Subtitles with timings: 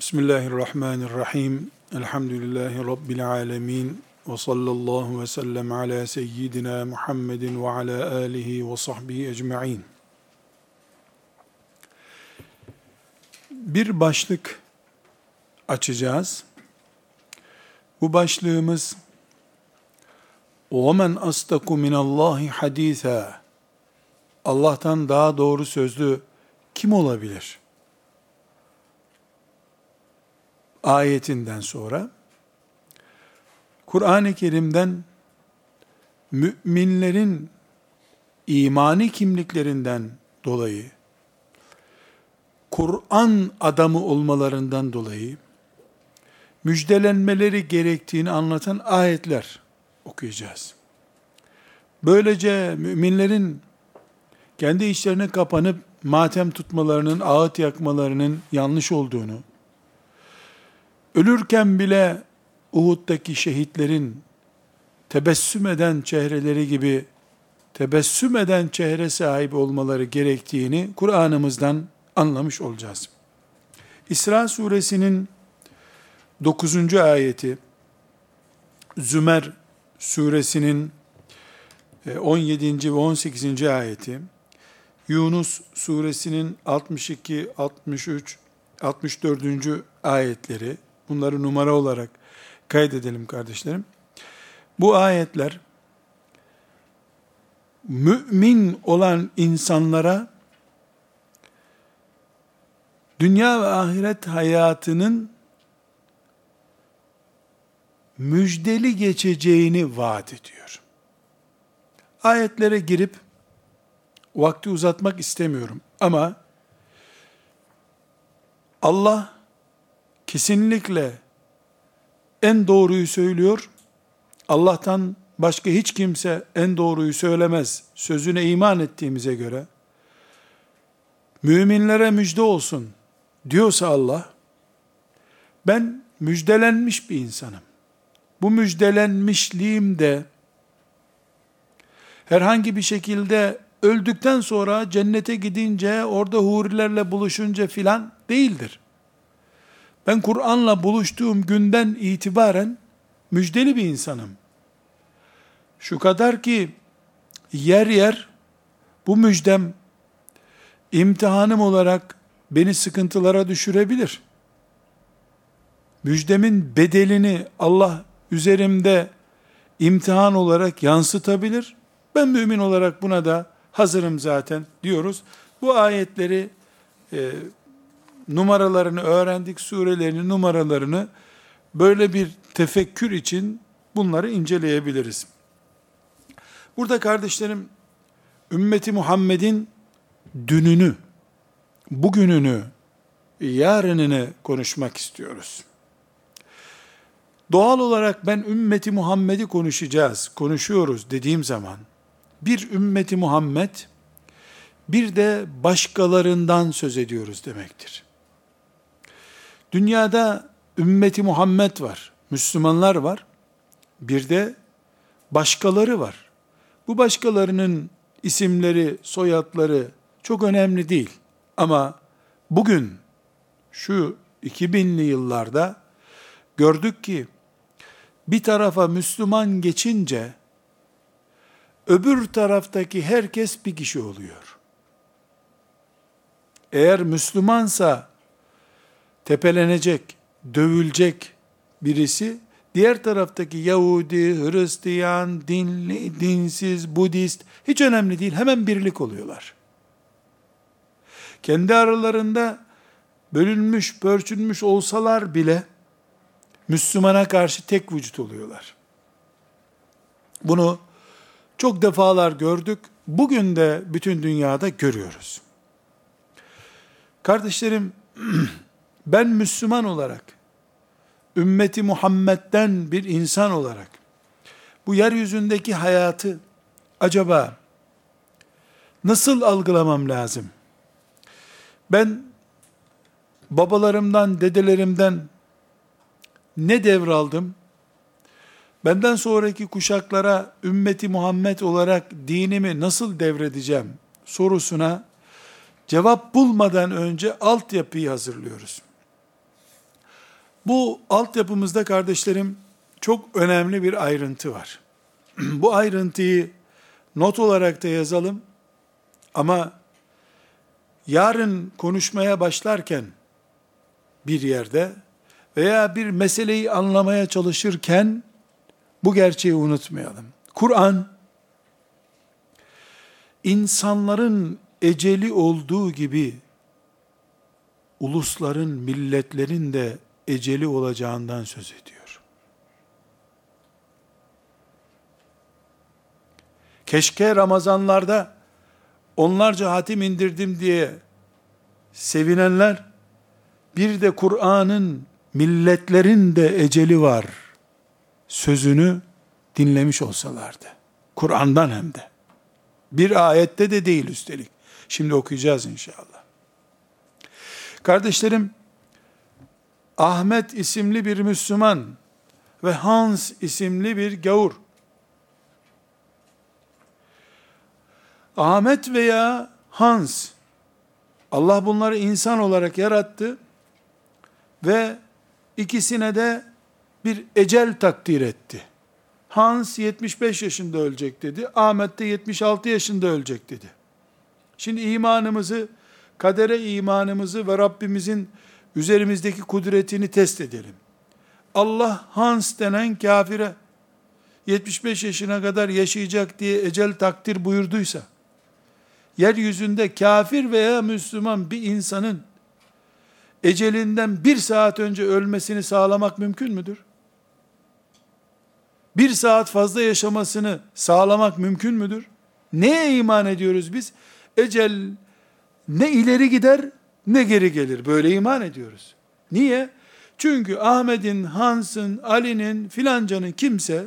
[0.00, 1.70] Bismillahirrahmanirrahim.
[1.96, 4.02] Elhamdülillahi Rabbil alemin.
[4.26, 9.84] Ve sallallahu ve sellem ala seyyidina Muhammedin ve ala alihi ve sahbihi ecma'in.
[13.50, 14.60] Bir başlık
[15.68, 16.44] açacağız.
[18.00, 18.96] Bu başlığımız
[20.72, 23.32] وَمَنْ أَسْتَكُ مِنَ اللّٰهِ حَد۪يثًا
[24.44, 26.20] Allah'tan daha doğru sözlü
[26.74, 27.60] kim olabilir?
[30.85, 32.09] Ayetinden sonra
[33.85, 35.03] Kur'an-ı Kerim'den
[36.31, 37.49] müminlerin
[38.47, 40.11] imani kimliklerinden
[40.45, 40.85] dolayı
[42.71, 45.37] Kur'an adamı olmalarından dolayı
[46.63, 49.59] müjdelenmeleri gerektiğini anlatan ayetler
[50.05, 50.75] okuyacağız.
[52.03, 53.61] Böylece müminlerin
[54.57, 59.39] kendi işlerine kapanıp matem tutmalarının, ağıt yakmalarının yanlış olduğunu,
[61.15, 62.23] ölürken bile
[62.71, 64.21] Uhud'daki şehitlerin
[65.09, 67.05] tebessüm eden çehreleri gibi
[67.73, 73.09] tebessüm eden çehre sahibi olmaları gerektiğini Kur'an'ımızdan anlamış olacağız.
[74.09, 75.27] İsra suresinin
[76.43, 76.93] 9.
[76.93, 77.57] ayeti,
[78.97, 79.51] Zümer
[79.99, 80.91] suresinin
[82.21, 82.87] 17.
[82.87, 83.63] E, ve 18.
[83.63, 84.19] ayeti,
[85.07, 88.37] Yunus suresinin 62, 63,
[88.81, 89.43] 64.
[90.03, 90.77] ayetleri,
[91.09, 92.09] bunları numara olarak
[92.67, 93.85] kaydedelim kardeşlerim.
[94.79, 95.59] Bu ayetler,
[97.83, 100.27] mümin olan insanlara,
[103.19, 105.29] dünya ve ahiret hayatının
[108.17, 110.81] müjdeli geçeceğini vaat ediyor.
[112.23, 113.15] Ayetlere girip
[114.35, 116.35] vakti uzatmak istemiyorum ama
[118.81, 119.34] Allah
[120.27, 121.11] kesinlikle
[122.41, 123.69] en doğruyu söylüyor.
[124.47, 127.83] Allah'tan başka hiç kimse en doğruyu söylemez.
[127.95, 129.65] Sözüne iman ettiğimize göre
[131.43, 132.89] müminlere müjde olsun
[133.49, 134.29] diyorsa Allah
[135.67, 137.61] ben müjdelenmiş bir insanım.
[138.41, 140.25] Bu müjdelenmişliğim de
[142.25, 148.79] herhangi bir şekilde öldükten sonra cennete gidince orada hurilerle buluşunca filan değildir.
[150.07, 152.77] Ben Kur'an'la buluştuğum günden itibaren
[153.31, 154.29] müjdeli bir insanım.
[155.79, 156.71] Şu kadar ki
[157.53, 158.27] yer yer
[159.07, 159.73] bu müjdem
[160.91, 162.15] imtihanım olarak
[162.51, 164.21] beni sıkıntılara düşürebilir.
[166.03, 169.09] Müjdemin bedelini Allah üzerimde
[169.79, 171.75] imtihan olarak yansıtabilir.
[172.15, 175.23] Ben mümin olarak buna da hazırım zaten diyoruz.
[175.61, 176.49] Bu ayetleri
[177.13, 177.31] e,
[178.27, 181.07] numaralarını öğrendik, surelerini, numaralarını
[181.75, 183.61] böyle bir tefekkür için
[183.95, 185.27] bunları inceleyebiliriz.
[186.77, 187.69] Burada kardeşlerim,
[188.51, 189.69] ümmeti Muhammed'in
[190.47, 190.95] dününü,
[191.91, 192.63] bugününü,
[193.41, 195.63] yarınını konuşmak istiyoruz.
[197.51, 201.77] Doğal olarak ben ümmeti Muhammed'i konuşacağız, konuşuyoruz dediğim zaman,
[202.41, 203.69] bir ümmeti Muhammed,
[204.89, 208.04] bir de başkalarından söz ediyoruz demektir.
[209.75, 213.25] Dünyada ümmeti Muhammed var, Müslümanlar var,
[214.01, 214.55] bir de
[215.31, 216.15] başkaları var.
[216.87, 217.89] Bu başkalarının
[218.23, 219.87] isimleri, soyadları
[220.23, 221.09] çok önemli değil.
[221.57, 221.99] Ama
[222.51, 222.93] bugün
[223.71, 225.75] şu 2000'li yıllarda
[226.57, 227.27] gördük ki
[228.27, 230.33] bir tarafa Müslüman geçince
[231.87, 234.57] öbür taraftaki herkes bir kişi oluyor.
[236.71, 238.14] Eğer Müslümansa
[239.25, 240.17] tepelenecek,
[240.53, 241.33] dövülecek
[241.81, 242.37] birisi,
[242.75, 249.53] diğer taraftaki Yahudi, Hristiyan, dinli, dinsiz, Budist, hiç önemli değil, hemen birlik oluyorlar.
[251.43, 252.65] Kendi aralarında
[253.33, 255.63] bölünmüş, pörçünmüş olsalar bile,
[256.67, 258.75] Müslümana karşı tek vücut oluyorlar.
[260.43, 260.79] Bunu
[261.57, 262.79] çok defalar gördük.
[263.07, 265.41] Bugün de bütün dünyada görüyoruz.
[267.23, 267.93] Kardeşlerim,
[269.07, 270.23] ben Müslüman olarak,
[271.37, 273.89] ümmeti Muhammed'den bir insan olarak,
[274.87, 276.39] bu yeryüzündeki hayatı
[276.99, 277.57] acaba
[279.03, 280.49] nasıl algılamam lazım?
[281.91, 282.23] Ben
[283.51, 285.21] babalarımdan, dedelerimden
[286.57, 287.55] ne devraldım?
[288.85, 293.93] Benden sonraki kuşaklara ümmeti Muhammed olarak dinimi nasıl devredeceğim
[294.25, 295.05] sorusuna
[295.87, 298.81] cevap bulmadan önce altyapıyı hazırlıyoruz.
[300.65, 302.57] Bu altyapımızda kardeşlerim
[303.01, 304.79] çok önemli bir ayrıntı var.
[305.37, 306.51] Bu ayrıntıyı
[307.15, 308.41] not olarak da yazalım.
[309.33, 309.71] Ama
[311.07, 313.05] yarın konuşmaya başlarken
[314.27, 314.91] bir yerde
[315.57, 318.23] veya bir meseleyi anlamaya çalışırken
[319.03, 320.25] bu gerçeği unutmayalım.
[320.53, 321.07] Kur'an
[323.43, 326.35] insanların eceli olduğu gibi
[327.99, 329.97] ulusların, milletlerin de
[330.27, 332.21] eceli olacağından söz ediyor.
[336.85, 338.33] Keşke Ramazanlarda
[339.17, 340.91] onlarca hatim indirdim diye
[341.93, 342.83] sevinenler
[343.77, 347.25] bir de Kur'an'ın milletlerin de eceli var
[348.27, 349.01] sözünü
[349.55, 350.65] dinlemiş olsalardı.
[351.15, 352.09] Kur'an'dan hem de.
[352.91, 354.49] Bir ayette de değil üstelik.
[354.89, 356.23] Şimdi okuyacağız inşallah.
[357.83, 358.51] Kardeşlerim,
[359.97, 361.85] Ahmet isimli bir Müslüman
[362.63, 364.51] ve Hans isimli bir gavur.
[368.37, 370.29] Ahmet veya Hans,
[371.31, 373.37] Allah bunları insan olarak yarattı
[374.65, 374.97] ve
[375.57, 376.43] ikisine de
[377.05, 378.61] bir ecel takdir etti.
[379.29, 381.47] Hans 75 yaşında ölecek dedi.
[381.55, 383.65] Ahmet de 76 yaşında ölecek dedi.
[384.57, 385.67] Şimdi imanımızı,
[386.17, 388.29] kadere imanımızı ve Rabbimizin
[388.75, 390.73] üzerimizdeki kudretini test edelim.
[391.55, 393.53] Allah Hans denen kafire
[394.47, 398.01] 75 yaşına kadar yaşayacak diye ecel takdir buyurduysa,
[399.17, 402.21] yeryüzünde kafir veya Müslüman bir insanın
[403.43, 406.77] ecelinden bir saat önce ölmesini sağlamak mümkün müdür?
[408.97, 412.05] Bir saat fazla yaşamasını sağlamak mümkün müdür?
[412.53, 413.93] Neye iman ediyoruz biz?
[414.37, 414.91] Ecel
[415.67, 416.69] ne ileri gider
[417.07, 417.85] ne geri gelir.
[417.85, 418.95] Böyle iman ediyoruz.
[419.31, 419.69] Niye?
[420.17, 423.85] Çünkü Ahmet'in, Hans'ın, Ali'nin, filancanın kimse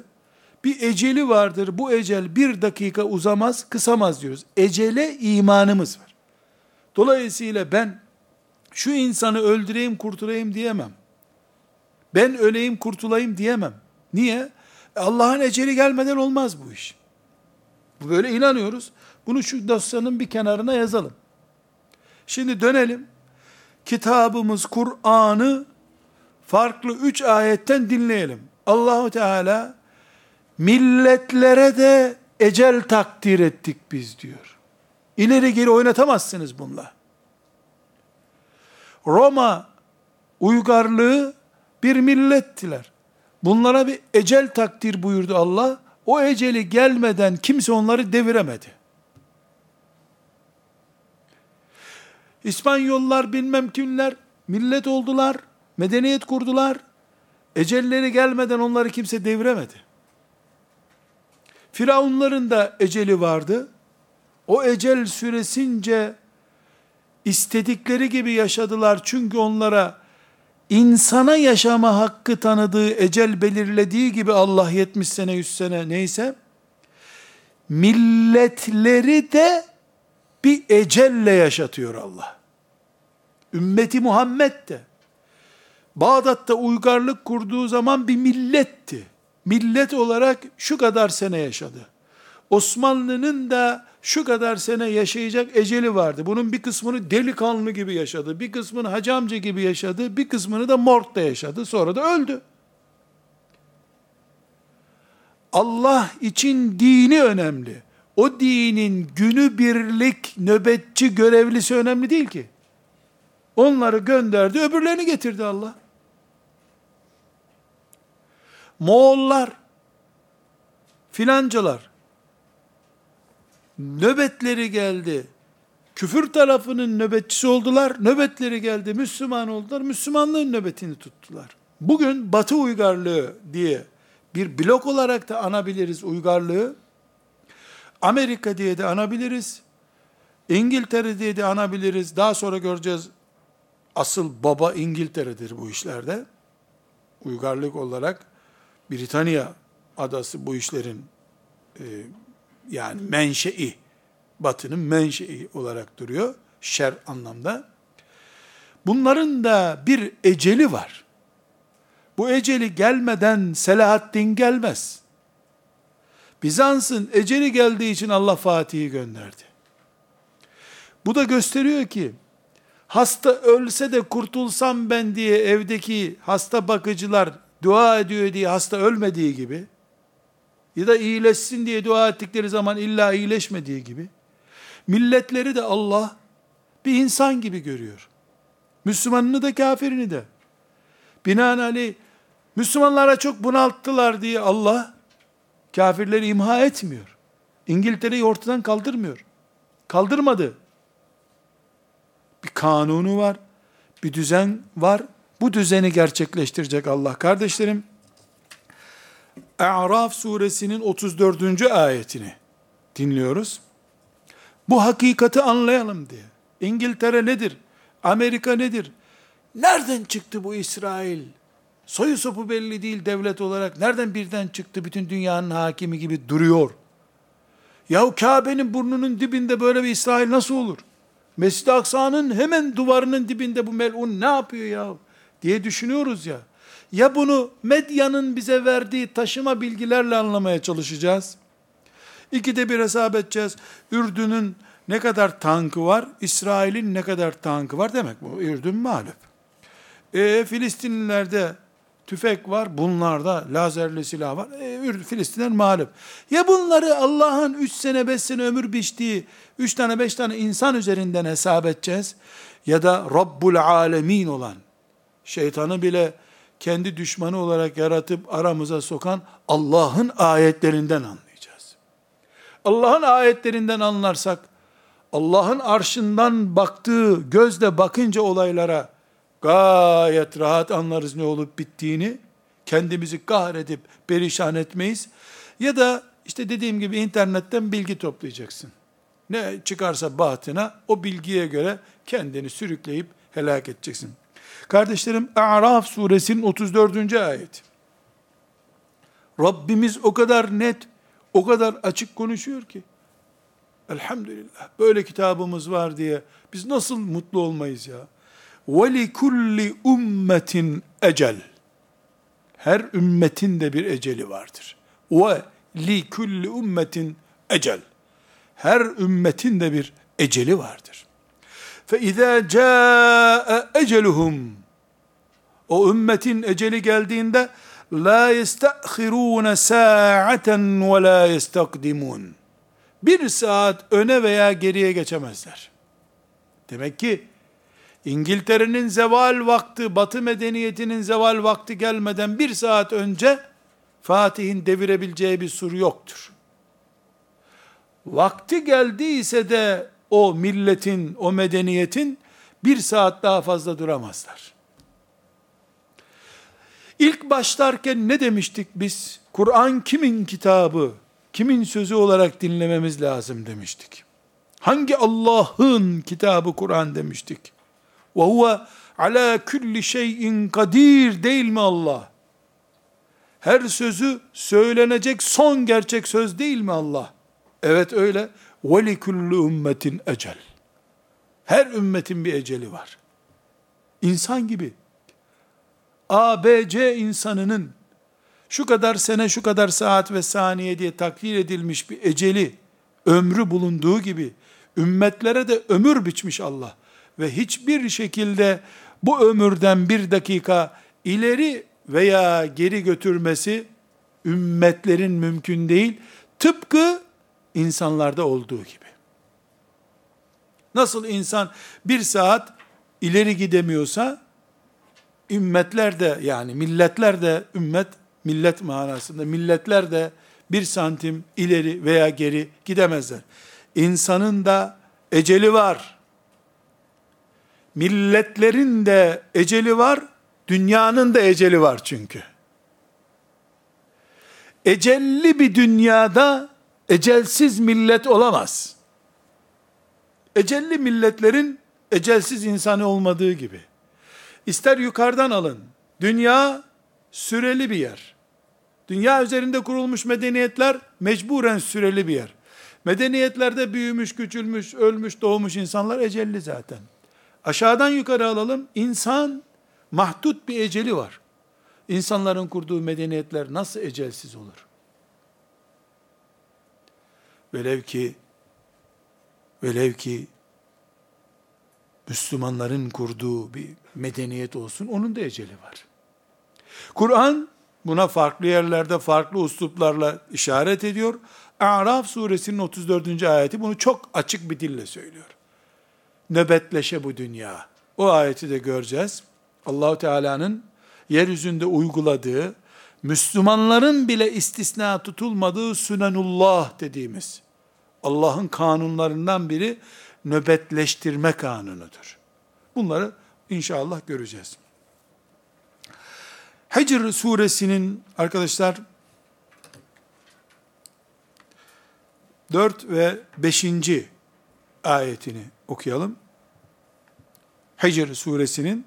[0.64, 1.78] bir eceli vardır.
[1.78, 4.44] Bu ecel bir dakika uzamaz, kısamaz diyoruz.
[4.56, 6.14] Ecele imanımız var.
[6.96, 8.00] Dolayısıyla ben
[8.72, 10.90] şu insanı öldüreyim, kurtulayım diyemem.
[12.14, 13.74] Ben öleyim, kurtulayım diyemem.
[14.14, 14.48] Niye?
[14.96, 16.94] Allah'ın eceli gelmeden olmaz bu iş.
[18.00, 18.92] Bu böyle inanıyoruz.
[19.26, 21.12] Bunu şu dosyanın bir kenarına yazalım.
[22.28, 23.06] Şimdi dönelim.
[23.84, 25.64] Kitabımız Kur'an'ı
[26.46, 28.42] farklı üç ayetten dinleyelim.
[28.66, 29.74] Allahu Teala
[30.58, 34.58] milletlere de ecel takdir ettik biz diyor.
[35.16, 36.92] İleri geri oynatamazsınız bununla.
[39.06, 39.66] Roma
[40.40, 41.34] uygarlığı
[41.82, 42.92] bir millettiler.
[43.42, 45.78] Bunlara bir ecel takdir buyurdu Allah.
[46.06, 48.77] O eceli gelmeden kimse onları deviremedi.
[52.44, 54.14] İspanyollar bilmem kimler
[54.48, 55.36] millet oldular,
[55.76, 56.76] medeniyet kurdular.
[57.56, 59.74] Ecelleri gelmeden onları kimse deviremedi.
[61.72, 63.68] Firavunların da eceli vardı.
[64.46, 66.14] O ecel süresince
[67.24, 69.98] istedikleri gibi yaşadılar çünkü onlara
[70.70, 76.34] insana yaşama hakkı tanıdığı, ecel belirlediği gibi Allah 70 sene, 100 sene neyse,
[77.68, 79.64] milletleri de
[80.44, 82.36] bir ecelle yaşatıyor Allah.
[83.52, 84.80] Ümmeti Muhammed de,
[85.96, 89.06] Bağdat'ta uygarlık kurduğu zaman bir milletti.
[89.44, 91.86] Millet olarak şu kadar sene yaşadı.
[92.50, 96.26] Osmanlı'nın da şu kadar sene yaşayacak eceli vardı.
[96.26, 101.20] Bunun bir kısmını delikanlı gibi yaşadı, bir kısmını hacamcı gibi yaşadı, bir kısmını da mortta
[101.20, 102.40] yaşadı, sonra da öldü.
[105.52, 107.82] Allah için dini önemli.
[108.18, 112.46] O dinin günü birlik nöbetçi görevlisi önemli değil ki.
[113.56, 115.74] Onları gönderdi, öbürlerini getirdi Allah.
[118.78, 119.50] Moğollar,
[121.12, 121.90] filancalar,
[123.78, 125.26] nöbetleri geldi.
[125.94, 127.96] Küfür tarafının nöbetçisi oldular.
[128.00, 128.94] Nöbetleri geldi.
[128.94, 129.80] Müslüman oldular.
[129.80, 131.56] Müslümanlığın nöbetini tuttular.
[131.80, 133.84] Bugün Batı uygarlığı diye
[134.34, 136.76] bir blok olarak da anabiliriz uygarlığı.
[138.02, 139.62] Amerika diye de anabiliriz.
[140.48, 142.16] İngiltere diye de anabiliriz.
[142.16, 143.08] Daha sonra göreceğiz.
[143.94, 146.24] Asıl baba İngiltere'dir bu işlerde.
[147.24, 148.26] Uygarlık olarak
[148.90, 149.52] Britanya
[149.96, 151.04] adası bu işlerin
[151.80, 151.84] e,
[152.70, 153.74] yani menşei,
[154.40, 157.68] batının menşei olarak duruyor, şer anlamda.
[158.86, 161.04] Bunların da bir eceli var.
[162.18, 165.00] Bu eceli gelmeden Selahaddin gelmez.
[166.42, 169.42] Bizans'ın eceli geldiği için Allah Fatih'i gönderdi.
[171.06, 172.12] Bu da gösteriyor ki,
[172.86, 177.30] hasta ölse de kurtulsam ben diye evdeki hasta bakıcılar
[177.62, 179.66] dua ediyor diye hasta ölmediği gibi,
[180.76, 184.08] ya da iyileşsin diye dua ettikleri zaman illa iyileşmediği gibi,
[184.86, 186.16] milletleri de Allah
[186.84, 188.08] bir insan gibi görüyor.
[188.84, 190.24] Müslümanını da kafirini de.
[191.26, 191.94] Binaenaleyh
[192.56, 194.97] Müslümanlara çok bunalttılar diye Allah
[195.76, 197.16] kafirleri imha etmiyor.
[197.66, 199.24] İngiltere'yi ortadan kaldırmıyor.
[199.88, 200.54] Kaldırmadı.
[202.44, 203.36] Bir kanunu var,
[204.02, 205.02] bir düzen var.
[205.40, 207.14] Bu düzeni gerçekleştirecek Allah.
[207.14, 207.84] Kardeşlerim,
[209.58, 211.62] A'raf suresinin 34.
[211.62, 212.34] ayetini
[212.96, 213.60] dinliyoruz.
[214.68, 216.22] Bu hakikati anlayalım diye.
[216.60, 217.56] İngiltere nedir?
[218.02, 218.92] Amerika nedir?
[219.54, 221.22] Nereden çıktı bu İsrail?
[221.88, 223.78] Soyu sopu belli değil devlet olarak.
[223.78, 226.70] Nereden birden çıktı bütün dünyanın hakimi gibi duruyor?
[227.88, 230.78] Yahu Kabe'nin burnunun dibinde böyle bir İsrail nasıl olur?
[231.36, 234.94] Mescid-i Aksa'nın hemen duvarının dibinde bu melun ne yapıyor ya?
[235.42, 236.36] Diye düşünüyoruz ya.
[236.92, 241.36] Ya bunu medyanın bize verdiği taşıma bilgilerle anlamaya çalışacağız.
[242.32, 243.56] İkide bir hesap edeceğiz.
[243.92, 244.56] Ürdün'ün
[244.88, 246.08] ne kadar tankı var?
[246.20, 248.42] İsrail'in ne kadar tankı var demek bu.
[248.42, 249.16] Ürdün mağlup.
[250.14, 251.54] E, Filistinlilerde
[252.08, 254.48] tüfek var, bunlarda lazerli silah var.
[254.60, 255.88] E, Filistinler mağlup.
[256.30, 259.26] Ya bunları Allah'ın 3 sene 5 sene ömür biçtiği
[259.58, 262.16] 3 tane 5 tane insan üzerinden hesap edeceğiz.
[262.66, 264.54] Ya da Rabbul Alemin olan,
[265.24, 266.12] şeytanı bile
[266.60, 271.76] kendi düşmanı olarak yaratıp aramıza sokan Allah'ın ayetlerinden anlayacağız.
[272.64, 274.38] Allah'ın ayetlerinden anlarsak,
[275.12, 278.97] Allah'ın arşından baktığı gözle bakınca olaylara
[279.42, 282.18] gayet rahat anlarız ne olup bittiğini.
[282.66, 285.08] Kendimizi kahredip perişan etmeyiz.
[285.60, 288.72] Ya da işte dediğim gibi internetten bilgi toplayacaksın.
[289.30, 294.10] Ne çıkarsa bahtına o bilgiye göre kendini sürükleyip helak edeceksin.
[294.68, 297.12] Kardeşlerim A'raf suresinin 34.
[297.12, 297.62] ayet.
[299.40, 300.76] Rabbimiz o kadar net,
[301.34, 302.82] o kadar açık konuşuyor ki.
[303.88, 304.68] Elhamdülillah.
[304.78, 308.06] Böyle kitabımız var diye biz nasıl mutlu olmayız ya?
[308.69, 311.35] وَلِكُلِّ ummetin ecel.
[312.57, 314.75] Her ümmetin de bir eceli vardır.
[315.11, 315.41] Ve
[315.77, 317.17] li kulli ummetin
[317.49, 317.79] ecel.
[318.55, 321.05] Her ümmetin de bir eceli vardır.
[321.87, 324.55] Fe izâ câe eceluhum.
[325.69, 327.49] O ümmetin eceli geldiğinde
[327.93, 332.35] la yestahirûne sâ'aten ve la yestakdimun.
[333.03, 335.71] Bir saat öne veya geriye geçemezler.
[336.69, 337.27] Demek ki
[338.04, 343.38] İngiltere'nin zeval vakti, Batı medeniyetinin zeval vakti gelmeden bir saat önce
[344.02, 346.32] Fatih'in devirebileceği bir sur yoktur.
[348.06, 352.18] Vakti geldiyse de o milletin, o medeniyetin
[352.64, 354.54] bir saat daha fazla duramazlar.
[356.98, 359.20] İlk başlarken ne demiştik biz?
[359.32, 360.92] Kur'an kimin kitabı,
[361.32, 364.04] kimin sözü olarak dinlememiz lazım demiştik.
[364.60, 367.57] Hangi Allah'ın kitabı Kur'an demiştik.
[368.18, 368.58] Ve huve
[368.98, 372.10] ala kulli şeyin kadir değil mi Allah?
[373.40, 377.14] Her sözü söylenecek son gerçek söz değil mi Allah?
[377.62, 378.28] Evet öyle.
[378.64, 380.38] Ve li kulli ümmetin ecel.
[381.44, 382.98] Her ümmetin bir eceli var.
[384.02, 384.74] İnsan gibi.
[386.08, 387.70] A, B, C insanının
[388.48, 392.54] şu kadar sene, şu kadar saat ve saniye diye takdir edilmiş bir eceli,
[393.06, 394.34] ömrü bulunduğu gibi,
[394.76, 396.76] ümmetlere de ömür biçmiş Allah.
[397.18, 398.60] Ve hiçbir şekilde
[399.02, 403.64] bu ömürden bir dakika ileri veya geri götürmesi
[404.24, 406.00] ümmetlerin mümkün değil.
[406.38, 407.02] Tıpkı
[407.54, 408.84] insanlarda olduğu gibi.
[410.74, 411.50] Nasıl insan
[411.84, 412.52] bir saat
[413.00, 414.22] ileri gidemiyorsa,
[415.30, 417.88] ümmetler de yani milletler de ümmet,
[418.24, 420.10] millet manasında milletler de
[420.50, 423.20] bir santim ileri veya geri gidemezler.
[423.74, 424.78] İnsanın da
[425.12, 425.97] eceli var.
[427.78, 430.00] Milletlerin de eceli var,
[430.48, 432.22] dünyanın da eceli var çünkü.
[434.64, 436.48] Ecelli bir dünyada
[436.88, 438.76] ecelsiz millet olamaz.
[440.36, 441.58] Ecelli milletlerin
[441.92, 443.60] ecelsiz insanı olmadığı gibi.
[444.46, 445.58] İster yukarıdan alın.
[446.00, 446.62] Dünya
[447.12, 448.14] süreli bir yer.
[448.88, 452.34] Dünya üzerinde kurulmuş medeniyetler mecburen süreli bir yer.
[452.84, 456.78] Medeniyetlerde büyümüş, küçülmüş, ölmüş, doğmuş insanlar ecelli zaten.
[457.48, 458.68] Aşağıdan yukarı alalım.
[458.74, 459.42] İnsan
[459.90, 461.20] mahdut bir eceli var.
[461.88, 464.66] İnsanların kurduğu medeniyetler nasıl ecelsiz olur?
[467.54, 468.16] Velev ki
[469.62, 470.26] velev ki
[472.08, 475.84] Müslümanların kurduğu bir medeniyet olsun, onun da eceli var.
[476.94, 477.48] Kur'an
[477.84, 481.20] buna farklı yerlerde farklı usluplarla işaret ediyor.
[481.60, 483.22] A'raf suresinin 34.
[483.22, 485.37] ayeti bunu çok açık bir dille söylüyor.
[486.30, 487.66] Nöbetleşe bu dünya.
[487.96, 489.22] O ayeti de göreceğiz.
[489.66, 490.64] Allahu Teala'nın
[491.08, 492.54] yeryüzünde uyguladığı,
[493.02, 497.42] Müslümanların bile istisna tutulmadığı sünenullah dediğimiz
[498.02, 499.78] Allah'ın kanunlarından biri
[500.24, 502.18] nöbetleştirme kanunudur.
[502.74, 503.12] Bunları
[503.50, 504.56] inşallah göreceğiz.
[506.76, 508.76] Hicr suresinin arkadaşlar
[512.52, 513.64] 4 ve 5.
[514.84, 516.15] ayetini okuyalım.
[517.83, 518.85] Hicr suresinin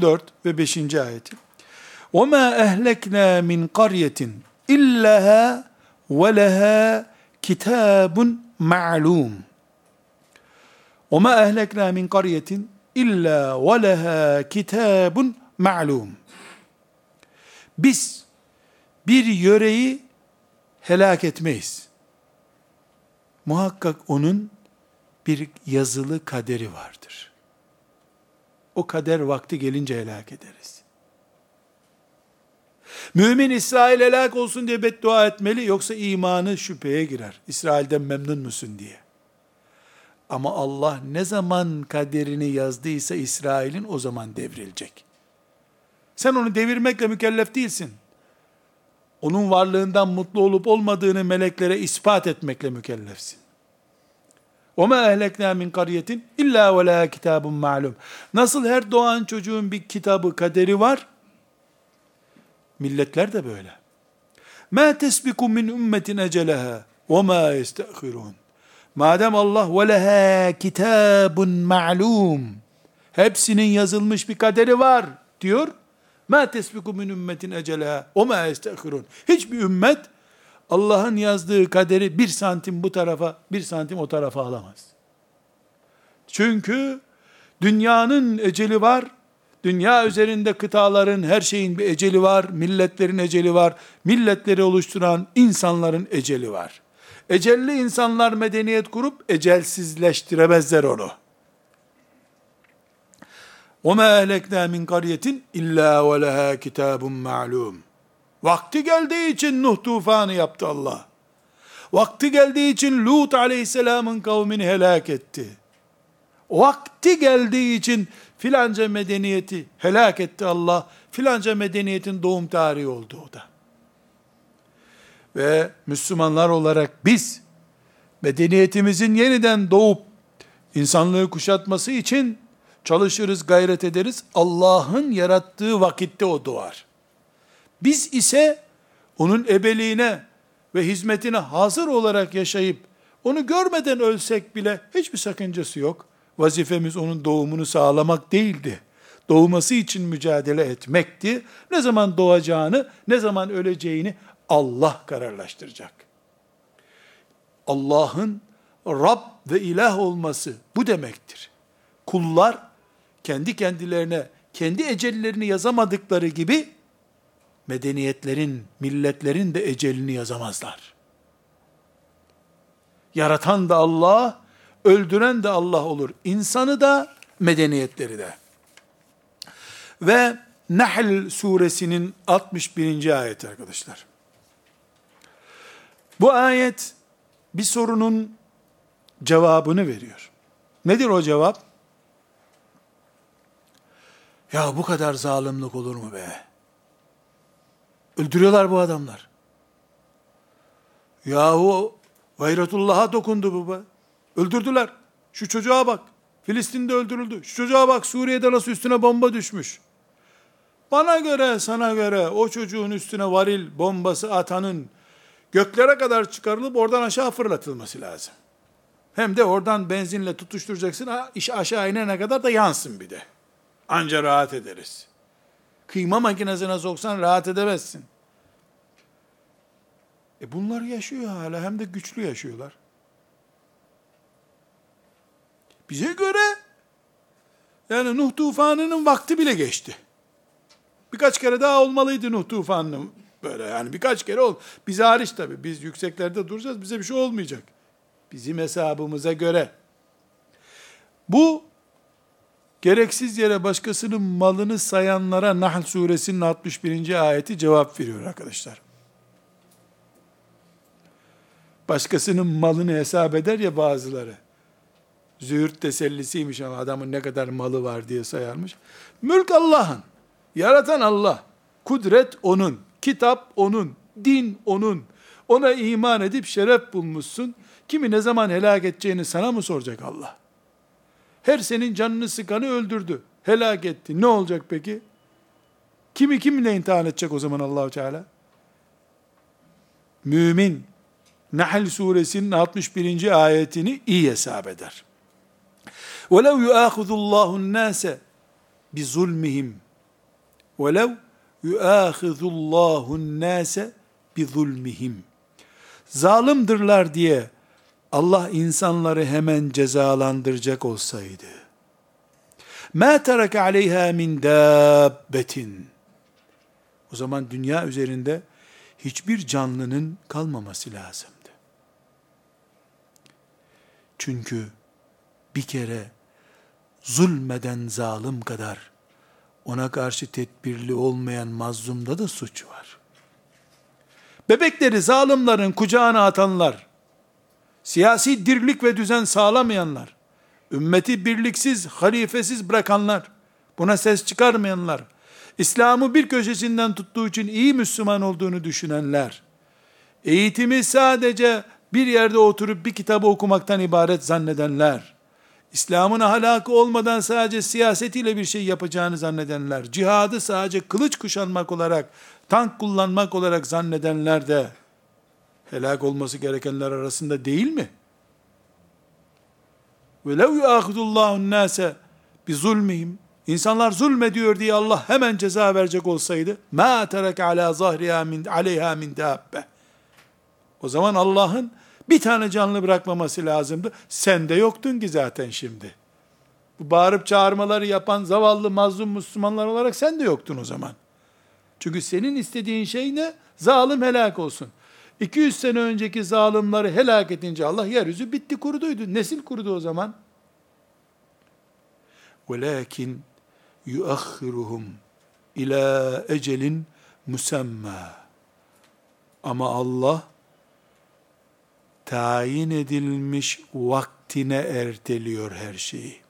[0.00, 0.94] 4 ve 5.
[0.94, 1.36] ayeti.
[2.14, 4.20] وَمَا اَهْلَكْنَا مِنْ قَرْيَةٍ
[4.76, 5.42] اِلَّهَا
[6.20, 7.06] وَلَهَا
[7.46, 8.16] كِتَابٌ
[8.72, 9.32] مَعْلُومٌ
[11.10, 12.50] وَمَا اَهْلَكْنَا مِنْ قَرْيَةٍ
[13.02, 15.16] اِلَّا وَلَهَا كِتَابٌ
[15.58, 16.08] مَعْلُومٌ
[17.78, 18.24] Biz
[19.06, 20.02] bir yöreyi
[20.80, 21.88] helak etmeyiz.
[23.46, 24.50] Muhakkak onun
[25.27, 27.31] bir yazılı kaderi vardır.
[28.75, 30.81] O kader vakti gelince helak ederiz.
[33.13, 37.41] Mümin İsrail helak olsun diye beddua etmeli yoksa imanı şüpheye girer.
[37.47, 38.97] İsrail'den memnun musun diye.
[40.29, 45.05] Ama Allah ne zaman kaderini yazdıysa İsrail'in o zaman devrilecek.
[46.15, 47.93] Sen onu devirmekle mükellef değilsin.
[49.21, 53.40] Onun varlığından mutlu olup olmadığını meleklere ispat etmekle mükellefsin.
[54.77, 57.63] O ma ehlekna min kariyetin illa ve la kitabun.
[58.33, 61.07] Nasıl her doğan çocuğun bir kitabı, kaderi var?
[62.79, 63.71] Milletler de böyle.
[64.71, 67.51] Ma tesbiku min ümmetin eceleha ve ma.
[68.95, 71.69] Madem Allah ve leha kitabun.
[73.11, 75.05] Hepsinin yazılmış bir kaderi var
[75.41, 75.67] diyor.
[76.27, 78.45] Ma tesbiku min ümmetin eceleha ve ma.
[79.27, 79.99] Hiçbir ümmet
[80.70, 84.86] Allah'ın yazdığı kaderi bir santim bu tarafa, bir santim o tarafa alamaz.
[86.26, 87.00] Çünkü
[87.62, 89.04] dünyanın eceli var,
[89.64, 93.74] dünya üzerinde kıtaların, her şeyin bir eceli var, milletlerin eceli var,
[94.04, 96.80] milletleri oluşturan insanların eceli var.
[97.30, 101.10] Ecelli insanlar medeniyet kurup ecelsizleştiremezler onu.
[103.84, 105.26] وَمَا اَهْلَكْنَا مِنْ قَرْيَةٍ
[105.60, 107.76] اِلَّا وَلَهَا كِتَابٌ مَعْلُومٌ
[108.43, 111.05] Vakti geldiği için Nuh tufanı yaptı Allah.
[111.93, 115.57] Vakti geldiği için Lut aleyhisselamın kavmini helak etti.
[116.49, 120.87] Vakti geldiği için filanca medeniyeti helak etti Allah.
[121.11, 123.43] Filanca medeniyetin doğum tarihi oldu o da.
[125.35, 127.41] Ve Müslümanlar olarak biz
[128.21, 130.01] medeniyetimizin yeniden doğup
[130.75, 132.37] insanlığı kuşatması için
[132.83, 134.23] çalışırız, gayret ederiz.
[134.33, 136.85] Allah'ın yarattığı vakitte o doğar.
[137.83, 138.59] Biz ise
[139.17, 140.23] onun ebeliğine
[140.75, 142.77] ve hizmetine hazır olarak yaşayıp
[143.23, 146.05] onu görmeden ölsek bile hiçbir sakıncası yok.
[146.37, 148.79] Vazifemiz onun doğumunu sağlamak değildi.
[149.29, 151.41] Doğması için mücadele etmekti.
[151.71, 154.15] Ne zaman doğacağını, ne zaman öleceğini
[154.49, 155.93] Allah kararlaştıracak.
[157.67, 158.41] Allah'ın
[158.87, 159.19] Rab
[159.51, 161.49] ve ilah olması bu demektir.
[162.05, 162.57] Kullar
[163.23, 166.69] kendi kendilerine kendi ecellerini yazamadıkları gibi
[167.71, 170.93] medeniyetlerin, milletlerin de ecelini yazamazlar.
[173.15, 174.41] Yaratan da Allah,
[174.85, 176.09] öldüren de Allah olur.
[176.23, 178.35] İnsanı da, medeniyetleri de.
[180.01, 180.37] Ve
[180.69, 183.21] Nahl suresinin 61.
[183.21, 184.05] ayeti arkadaşlar.
[186.19, 186.93] Bu ayet
[187.53, 188.37] bir sorunun
[189.23, 190.31] cevabını veriyor.
[190.85, 191.63] Nedir o cevap?
[194.53, 196.50] Ya bu kadar zalimlik olur mu be?
[198.21, 199.27] Öldürüyorlar bu adamlar.
[201.25, 201.95] Yahu
[202.39, 203.77] gayretullah'a dokundu bu be.
[204.35, 204.89] Öldürdüler.
[205.33, 205.99] Şu çocuğa bak.
[206.43, 207.43] Filistin'de öldürüldü.
[207.43, 209.79] Şu çocuğa bak Suriye'de nasıl üstüne bomba düşmüş.
[210.91, 214.89] Bana göre, sana göre o çocuğun üstüne varil bombası atanın
[215.51, 218.33] göklere kadar çıkarılıp oradan aşağı fırlatılması lazım.
[219.13, 223.21] Hem de oradan benzinle tutuşturacaksın, iş aşağı inene kadar da yansın bir de.
[223.87, 225.07] Anca rahat ederiz.
[225.87, 228.10] Kıyma makinesine soksan rahat edemezsin.
[230.41, 232.73] E bunlar yaşıyor hala hem de güçlü yaşıyorlar.
[235.89, 236.55] Bize göre
[237.89, 239.95] yani Nuh tufanının vakti bile geçti.
[241.13, 243.11] Birkaç kere daha olmalıydı Nuh tufanının
[243.43, 244.55] böyle yani birkaç kere ol.
[244.87, 247.63] Biz hariç tabi biz yükseklerde duracağız bize bir şey olmayacak.
[248.31, 249.71] Bizim hesabımıza göre.
[251.29, 251.63] Bu
[252.81, 257.29] gereksiz yere başkasının malını sayanlara Nahl suresinin 61.
[257.29, 258.90] ayeti cevap veriyor arkadaşlar.
[261.91, 264.35] Başkasının malını hesap eder ya bazıları.
[265.39, 268.75] Züğürt tesellisiymiş ama adamın ne kadar malı var diye sayarmış.
[269.21, 269.99] Mülk Allah'ın.
[270.55, 271.43] Yaratan Allah.
[271.85, 272.79] Kudret onun.
[273.01, 273.95] Kitap onun.
[274.25, 275.03] Din onun.
[275.47, 277.55] Ona iman edip şeref bulmuşsun.
[277.87, 280.37] Kimi ne zaman helak edeceğini sana mı soracak Allah?
[281.43, 283.21] Her senin canını sıkanı öldürdü.
[283.43, 284.21] Helak etti.
[284.21, 284.99] Ne olacak peki?
[286.15, 288.25] Kimi kiminle imtihan edecek o zaman Allahu Teala?
[290.25, 290.90] Mümin
[291.52, 293.44] Nahl suresinin 61.
[293.44, 295.04] ayetini iyi hesap eder.
[296.30, 298.06] وَلَوْ يُؤَاخُذُ اللّٰهُ النَّاسَ
[298.94, 299.68] بِظُلْمِهِمْ
[300.78, 301.10] وَلَوْ
[301.64, 303.74] يُؤَاخِذُ اللّٰهُ النَّاسَ
[304.36, 305.12] بِظُلْمِهِمْ
[306.06, 307.50] Zalimdirler diye
[308.12, 311.46] Allah insanları hemen cezalandıracak olsaydı,
[312.94, 315.80] مَا تَرَكَ عَلَيْهَا مِنْ دَابَّةٍ
[317.12, 318.42] O zaman dünya üzerinde
[318.98, 321.39] hiçbir canlının kalmaması lazımdı.
[324.21, 324.67] Çünkü
[325.55, 326.11] bir kere
[327.01, 328.77] zulmeden zalim kadar
[329.65, 332.97] ona karşı tedbirli olmayan mazlumda da suç var.
[334.49, 336.87] Bebekleri zalimlerin kucağına atanlar,
[337.83, 340.15] siyasi dirlik ve düzen sağlamayanlar,
[340.71, 343.31] ümmeti birliksiz, halifesiz bırakanlar,
[343.77, 345.03] buna ses çıkarmayanlar,
[345.57, 349.41] İslam'ı bir köşesinden tuttuğu için iyi Müslüman olduğunu düşünenler,
[350.25, 355.14] eğitimi sadece bir yerde oturup bir kitabı okumaktan ibaret zannedenler,
[355.72, 362.10] İslam'ın ahlakı olmadan sadece siyasetiyle bir şey yapacağını zannedenler, cihadı sadece kılıç kuşanmak olarak,
[362.48, 364.70] tank kullanmak olarak zannedenler de
[365.70, 367.88] helak olması gerekenler arasında değil mi?
[370.26, 371.92] وَلَوْ يُآخُذُ اللّٰهُ النَّاسَ
[372.48, 373.12] بِظُلْمِهِمْ
[373.46, 379.14] İnsanlar zulmediyor diye Allah hemen ceza verecek olsaydı, مَا تَرَكَ عَلَى ظَهْرِهَا مِنْ عَلَيْهَا مِنْ
[379.14, 379.64] دَابَّةٍ
[380.82, 381.72] O zaman Allah'ın
[382.10, 383.92] bir tane canlı bırakmaması lazımdı.
[384.08, 385.94] Sen de yoktun ki zaten şimdi.
[386.80, 390.92] Bu bağırıp çağırmaları yapan zavallı mazlum Müslümanlar olarak sen de yoktun o zaman.
[391.80, 393.34] Çünkü senin istediğin şey ne?
[393.56, 394.68] Zalim helak olsun.
[395.20, 399.14] 200 sene önceki zalimleri helak edince Allah yeryüzü bitti kuruduydu.
[399.14, 400.14] Nesil kurudu o zaman.
[402.48, 403.16] وَلَكِنْ
[403.86, 404.82] يُؤَخِّرُهُمْ
[405.56, 406.86] ila ecelin
[407.26, 408.14] musemma.
[409.42, 410.22] Ama Allah
[412.10, 416.20] tayin edilmiş vaktine erteliyor her şeyi.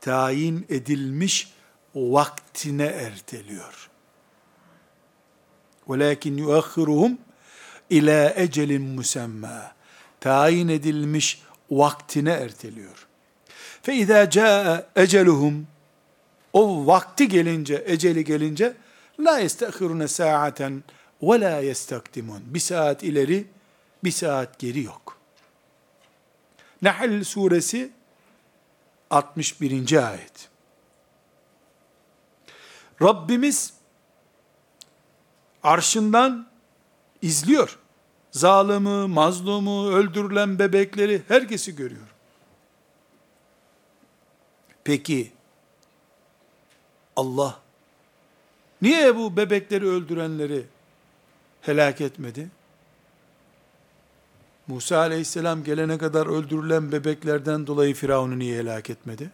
[0.00, 1.52] Tayin edilmiş
[1.94, 3.90] vaktine erteliyor.
[5.88, 7.16] وَلَكِنْ يُؤَخِّرُهُمْ
[7.90, 9.74] ila ecelin musemma.
[10.20, 13.06] Tayin edilmiş vaktine erteliyor.
[13.82, 15.62] فَاِذَا جَاءَ اَجَلُهُمْ
[16.52, 18.76] O vakti gelince, eceli gelince
[19.20, 20.80] la يَسْتَخِرُونَ سَاعَةً
[21.23, 22.41] ve la yestakdimun.
[22.45, 23.47] Bir saat ileri,
[24.03, 25.17] bir saat geri yok.
[26.81, 27.91] Nahl suresi
[29.09, 30.09] 61.
[30.09, 30.49] ayet.
[33.01, 33.73] Rabbimiz
[35.63, 36.47] arşından
[37.21, 37.79] izliyor.
[38.31, 42.07] Zalimi, mazlumu, öldürülen bebekleri herkesi görüyor.
[44.83, 45.31] Peki
[47.15, 47.59] Allah
[48.81, 50.65] niye bu bebekleri öldürenleri
[51.61, 52.49] helak etmedi.
[54.67, 59.31] Musa aleyhisselam gelene kadar öldürülen bebeklerden dolayı Firavun'u niye helak etmedi?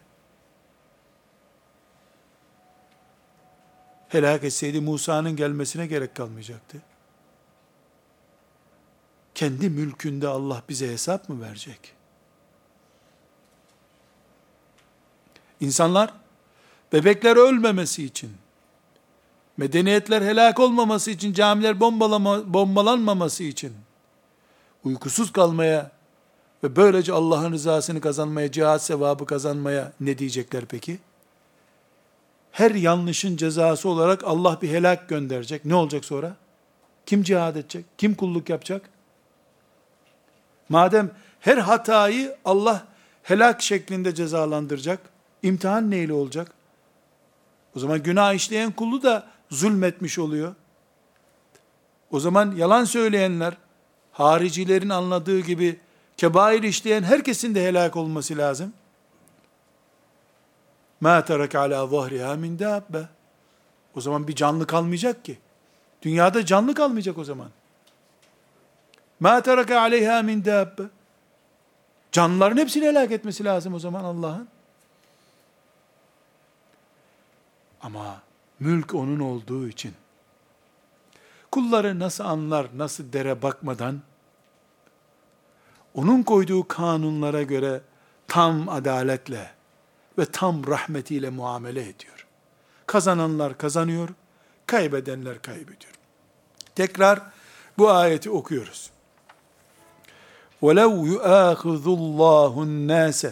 [4.08, 6.78] Helak etseydi Musa'nın gelmesine gerek kalmayacaktı.
[9.34, 11.94] Kendi mülkünde Allah bize hesap mı verecek?
[15.60, 16.14] İnsanlar
[16.92, 18.36] bebekler ölmemesi için
[19.56, 23.72] medeniyetler helak olmaması için, camiler bombalama, bombalanmaması için,
[24.84, 25.90] uykusuz kalmaya
[26.64, 30.98] ve böylece Allah'ın rızasını kazanmaya, cihat sevabı kazanmaya ne diyecekler peki?
[32.52, 35.64] Her yanlışın cezası olarak Allah bir helak gönderecek.
[35.64, 36.36] Ne olacak sonra?
[37.06, 37.84] Kim cihad edecek?
[37.98, 38.82] Kim kulluk yapacak?
[40.68, 42.86] Madem her hatayı Allah
[43.22, 45.00] helak şeklinde cezalandıracak,
[45.42, 46.52] imtihan neyle olacak?
[47.76, 50.54] O zaman günah işleyen kullu da zulmetmiş oluyor.
[52.10, 53.54] O zaman yalan söyleyenler,
[54.12, 55.80] haricilerin anladığı gibi
[56.16, 58.72] kebair işleyen herkesin de helak olması lazım.
[61.00, 62.60] Ma terek ala zahriha min.
[63.96, 65.38] O zaman bir canlı kalmayacak ki.
[66.02, 67.50] Dünyada canlı kalmayacak o zaman.
[69.20, 70.44] Ma tereke aleyha min.
[72.12, 74.48] Canlıların hepsini helak etmesi lazım o zaman Allah'ın.
[77.80, 78.25] Ama
[78.59, 79.93] mülk onun olduğu için
[81.51, 84.01] kulları nasıl anlar, nasıl dere bakmadan
[85.93, 87.81] onun koyduğu kanunlara göre
[88.27, 89.51] tam adaletle
[90.17, 92.27] ve tam rahmetiyle muamele ediyor.
[92.87, 94.09] Kazananlar kazanıyor,
[94.65, 95.93] kaybedenler kaybediyor.
[96.75, 97.21] Tekrar
[97.77, 98.91] bu ayeti okuyoruz.
[100.61, 103.31] وَلَوْ يُؤَاخِذُ اللّٰهُ النَّاسَ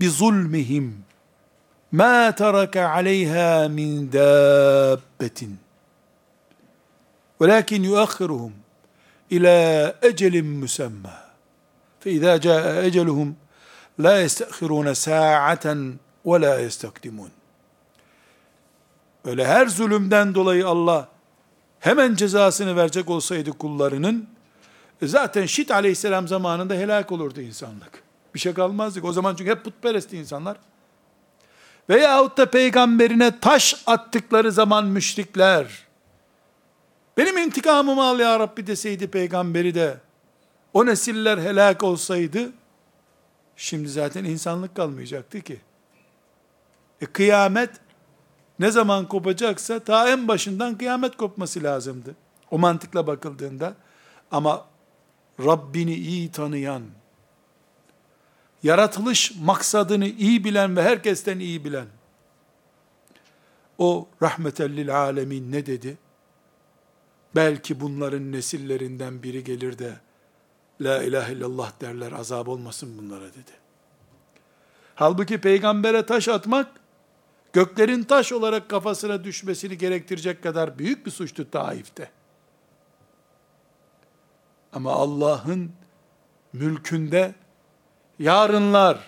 [0.00, 0.92] بِظُلْمِهِمْ
[1.92, 5.40] مَا تَرَكَ عَلَيْهَا مِنْ دَابَّةٍ
[7.40, 8.52] وَلَكِنْ يُؤَخِّرُهُمْ
[9.32, 9.56] إِلَى
[10.08, 11.16] أَجَلٍ مُسَمَّى
[12.00, 13.28] فَإِذَا جَاءَ أَجَلُهُمْ
[13.98, 15.66] لَا يَسْتَأْخِرُونَ سَاعَةً
[16.24, 17.30] وَلَا يَسْتَقْدِمُونَ
[19.24, 21.08] Öyle her zulümden dolayı Allah
[21.80, 24.28] hemen cezasını verecek olsaydı kullarının,
[25.02, 28.02] e zaten Şit aleyhisselam zamanında helak olurdu insanlık.
[28.34, 29.00] Bir şey kalmazdı.
[29.02, 30.56] O zaman çünkü hep putperest insanlar.
[31.89, 35.67] Veyahut da peygamberine taş attıkları zaman müşrikler,
[37.17, 39.97] benim intikamımı al ya Rabbi deseydi peygamberi de,
[40.73, 42.51] o nesiller helak olsaydı,
[43.55, 45.61] şimdi zaten insanlık kalmayacaktı ki.
[47.01, 47.69] E kıyamet,
[48.59, 52.15] ne zaman kopacaksa ta en başından kıyamet kopması lazımdı.
[52.51, 53.73] O mantıkla bakıldığında
[54.31, 54.65] ama
[55.39, 56.83] Rabbini iyi tanıyan,
[58.63, 61.87] yaratılış maksadını iyi bilen ve herkesten iyi bilen,
[63.77, 65.97] o rahmetellil alemin ne dedi?
[67.35, 69.93] Belki bunların nesillerinden biri gelir de,
[70.81, 73.51] La ilahe illallah derler, azap olmasın bunlara dedi.
[74.95, 76.67] Halbuki peygambere taş atmak,
[77.53, 82.11] göklerin taş olarak kafasına düşmesini gerektirecek kadar büyük bir suçtu Taif'te.
[84.73, 85.71] Ama Allah'ın
[86.53, 87.35] mülkünde
[88.21, 88.99] yarınlar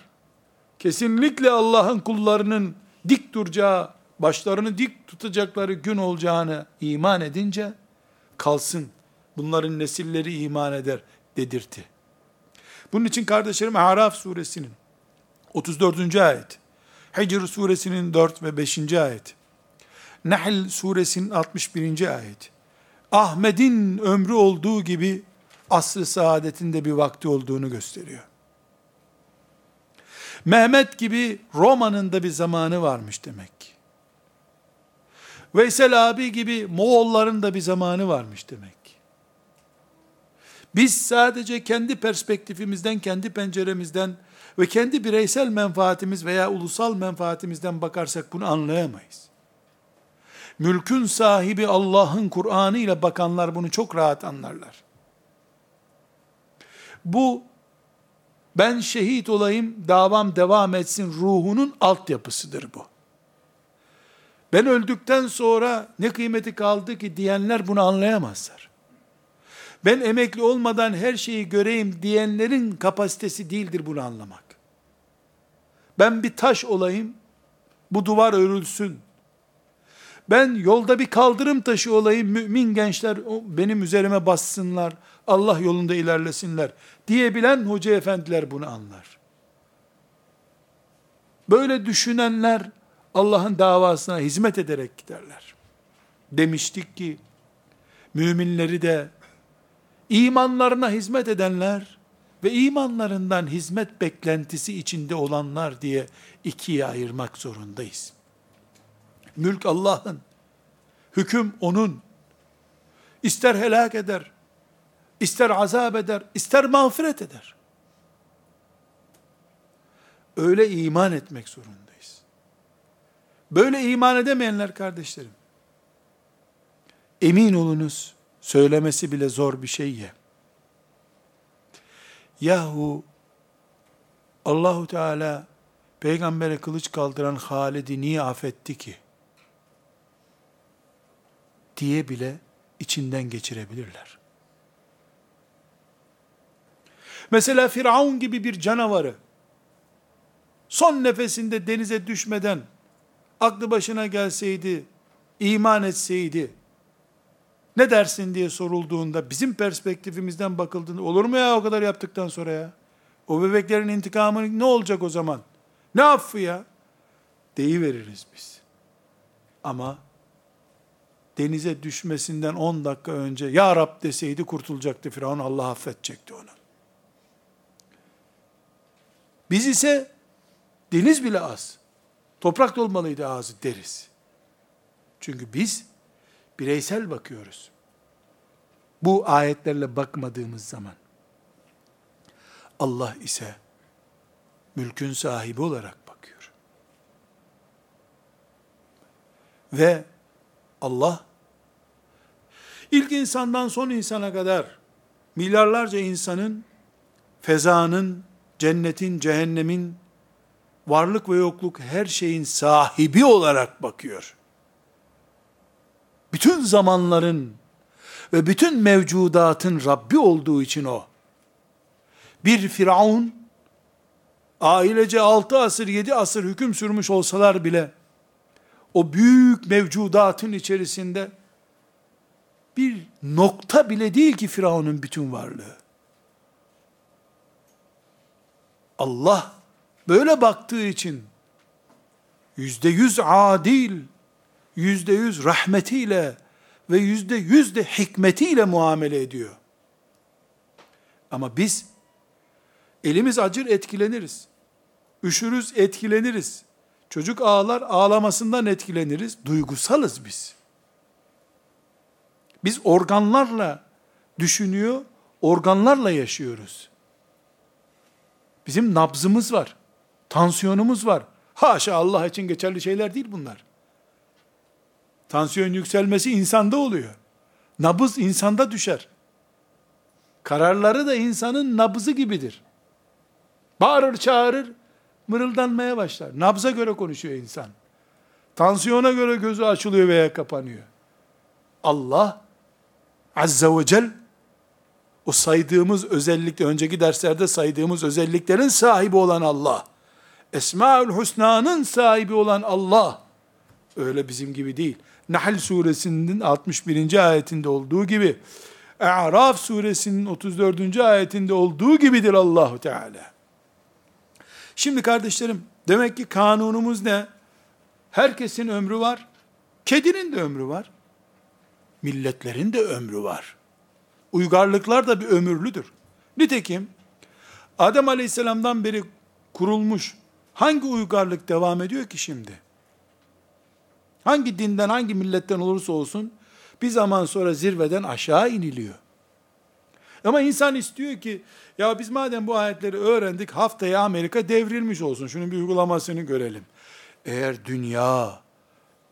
[0.78, 2.74] kesinlikle Allah'ın kullarının
[3.08, 7.72] dik duracağı, başlarını dik tutacakları gün olacağını iman edince
[8.38, 8.88] kalsın.
[9.36, 11.00] Bunların nesilleri iman eder
[11.36, 11.84] dedirtti.
[12.92, 14.70] Bunun için kardeşlerim Araf suresinin
[15.54, 16.16] 34.
[16.16, 16.58] ayet
[17.18, 18.92] Hicr suresinin 4 ve 5.
[18.92, 19.34] ayet,
[20.24, 22.16] Nahl suresinin 61.
[22.16, 22.50] ayet,
[23.12, 25.22] Ahmet'in ömrü olduğu gibi
[25.70, 28.22] asr-ı saadetinde bir vakti olduğunu gösteriyor.
[30.44, 33.68] Mehmet gibi Roma'nın da bir zamanı varmış demek ki.
[35.54, 38.92] Veysel abi gibi Moğolların da bir zamanı varmış demek ki.
[40.74, 44.16] Biz sadece kendi perspektifimizden, kendi penceremizden
[44.58, 49.28] ve kendi bireysel menfaatimiz veya ulusal menfaatimizden bakarsak bunu anlayamayız.
[50.58, 54.84] Mülkün sahibi Allah'ın Kur'an'ı ile bakanlar bunu çok rahat anlarlar.
[57.04, 57.42] Bu
[58.56, 62.86] ben şehit olayım, davam devam etsin ruhunun altyapısıdır bu.
[64.52, 68.70] Ben öldükten sonra ne kıymeti kaldı ki diyenler bunu anlayamazlar.
[69.84, 74.44] Ben emekli olmadan her şeyi göreyim diyenlerin kapasitesi değildir bunu anlamak.
[75.98, 77.14] Ben bir taş olayım,
[77.90, 78.98] bu duvar örülsün.
[80.30, 84.92] Ben yolda bir kaldırım taşı olayım, mümin gençler benim üzerime bassınlar,
[85.26, 86.72] Allah yolunda ilerlesinler
[87.08, 89.18] diyebilen hoca efendiler bunu anlar.
[91.50, 92.70] Böyle düşünenler
[93.14, 95.54] Allah'ın davasına hizmet ederek giderler.
[96.32, 97.18] Demiştik ki
[98.14, 99.08] müminleri de
[100.08, 101.98] imanlarına hizmet edenler
[102.44, 106.06] ve imanlarından hizmet beklentisi içinde olanlar diye
[106.44, 108.12] ikiye ayırmak zorundayız.
[109.36, 110.20] Mülk Allah'ın,
[111.16, 112.02] hüküm O'nun.
[113.22, 114.30] İster helak eder,
[115.24, 117.54] ister azap eder, ister mağfiret eder.
[120.36, 122.22] Öyle iman etmek zorundayız.
[123.50, 125.30] Böyle iman edemeyenler kardeşlerim,
[127.22, 130.12] emin olunuz, söylemesi bile zor bir şey ya.
[132.40, 133.04] Yahu
[134.44, 135.46] Allahu Teala
[136.00, 138.96] peygambere kılıç kaldıran Halid'i niye affetti ki?
[141.76, 142.36] diye bile
[142.80, 144.23] içinden geçirebilirler.
[147.34, 149.14] Mesela Firavun gibi bir canavarı
[150.68, 152.60] son nefesinde denize düşmeden
[153.40, 154.84] aklı başına gelseydi,
[155.40, 156.50] iman etseydi,
[157.76, 162.72] ne dersin diye sorulduğunda, bizim perspektifimizden bakıldığında, olur mu ya o kadar yaptıktan sonra ya?
[163.28, 165.40] O bebeklerin intikamı ne olacak o zaman?
[165.94, 166.64] Ne affı ya?
[167.56, 168.60] Deyiveririz biz.
[169.64, 169.98] Ama
[171.38, 176.63] denize düşmesinden 10 dakika önce Ya Rab deseydi kurtulacaktı Firavun, Allah affedecekti onu.
[179.50, 180.10] Biz ise
[180.92, 181.78] deniz bile az.
[182.40, 184.08] Toprak dolmalıydı ağzı deriz.
[185.20, 185.86] Çünkü biz
[186.58, 187.70] bireysel bakıyoruz.
[189.02, 190.94] Bu ayetlerle bakmadığımız zaman
[192.78, 193.54] Allah ise
[194.76, 196.52] mülkün sahibi olarak bakıyor.
[199.72, 200.04] Ve
[200.80, 201.24] Allah
[202.90, 204.78] ilk insandan son insana kadar
[205.36, 206.64] milyarlarca insanın
[207.42, 208.24] fezanın,
[208.64, 209.94] cennetin, cehennemin,
[210.86, 214.34] varlık ve yokluk her şeyin sahibi olarak bakıyor.
[216.32, 217.54] Bütün zamanların
[218.32, 221.04] ve bütün mevcudatın Rabbi olduğu için o.
[222.44, 223.34] Bir Firavun,
[224.60, 227.90] ailece altı asır, yedi asır hüküm sürmüş olsalar bile,
[228.94, 231.30] o büyük mevcudatın içerisinde,
[232.76, 235.83] bir nokta bile değil ki Firavun'un bütün varlığı.
[238.98, 239.52] Allah
[240.08, 241.24] böyle baktığı için
[242.56, 244.02] yüzde yüz adil,
[244.76, 246.36] yüzde yüz rahmetiyle
[246.90, 249.56] ve yüzde yüz de hikmetiyle muamele ediyor.
[251.30, 251.86] Ama biz
[253.04, 254.48] elimiz acır etkileniriz.
[255.22, 256.62] Üşürüz etkileniriz.
[257.10, 259.38] Çocuk ağlar ağlamasından etkileniriz.
[259.44, 260.54] Duygusalız biz.
[262.64, 263.84] Biz organlarla
[264.38, 265.00] düşünüyor,
[265.40, 266.88] organlarla yaşıyoruz.
[268.66, 269.76] Bizim nabzımız var.
[270.28, 271.22] Tansiyonumuz var.
[271.54, 273.64] Haşa Allah için geçerli şeyler değil bunlar.
[275.28, 277.14] Tansiyon yükselmesi insanda oluyor.
[277.78, 279.08] Nabız insanda düşer.
[280.42, 282.62] Kararları da insanın nabzı gibidir.
[283.80, 284.72] Bağırır çağırır,
[285.28, 286.30] mırıldanmaya başlar.
[286.34, 287.66] Nabza göre konuşuyor insan.
[288.56, 290.82] Tansiyona göre gözü açılıyor veya kapanıyor.
[291.82, 292.40] Allah
[293.36, 294.10] Azze ve Celle
[295.26, 299.84] o saydığımız özellikle, önceki derslerde saydığımız özelliklerin sahibi olan Allah.
[300.52, 303.22] Esmaül Hüsna'nın sahibi olan Allah.
[303.96, 304.96] Öyle bizim gibi değil.
[305.28, 307.28] Nahl suresinin 61.
[307.30, 308.36] ayetinde olduğu gibi,
[309.00, 310.96] A'raf suresinin 34.
[310.96, 313.32] ayetinde olduğu gibidir Allahu Teala.
[314.76, 317.26] Şimdi kardeşlerim, demek ki kanunumuz ne?
[318.10, 319.28] Herkesin ömrü var.
[319.84, 320.90] Kedinin de ömrü var.
[322.02, 323.56] Milletlerin de ömrü var.
[324.34, 325.92] Uygarlıklar da bir ömürlüdür.
[326.36, 326.88] Nitekim
[327.78, 329.04] Adem Aleyhisselam'dan beri
[329.52, 330.14] kurulmuş
[330.54, 332.60] hangi uygarlık devam ediyor ki şimdi?
[334.24, 336.32] Hangi dinden, hangi milletten olursa olsun
[336.82, 338.94] bir zaman sonra zirveden aşağı iniliyor.
[340.24, 341.42] Ama insan istiyor ki
[341.78, 345.26] ya biz madem bu ayetleri öğrendik haftaya Amerika devrilmiş olsun.
[345.26, 346.64] Şunun bir uygulamasını görelim.
[347.24, 348.40] Eğer dünya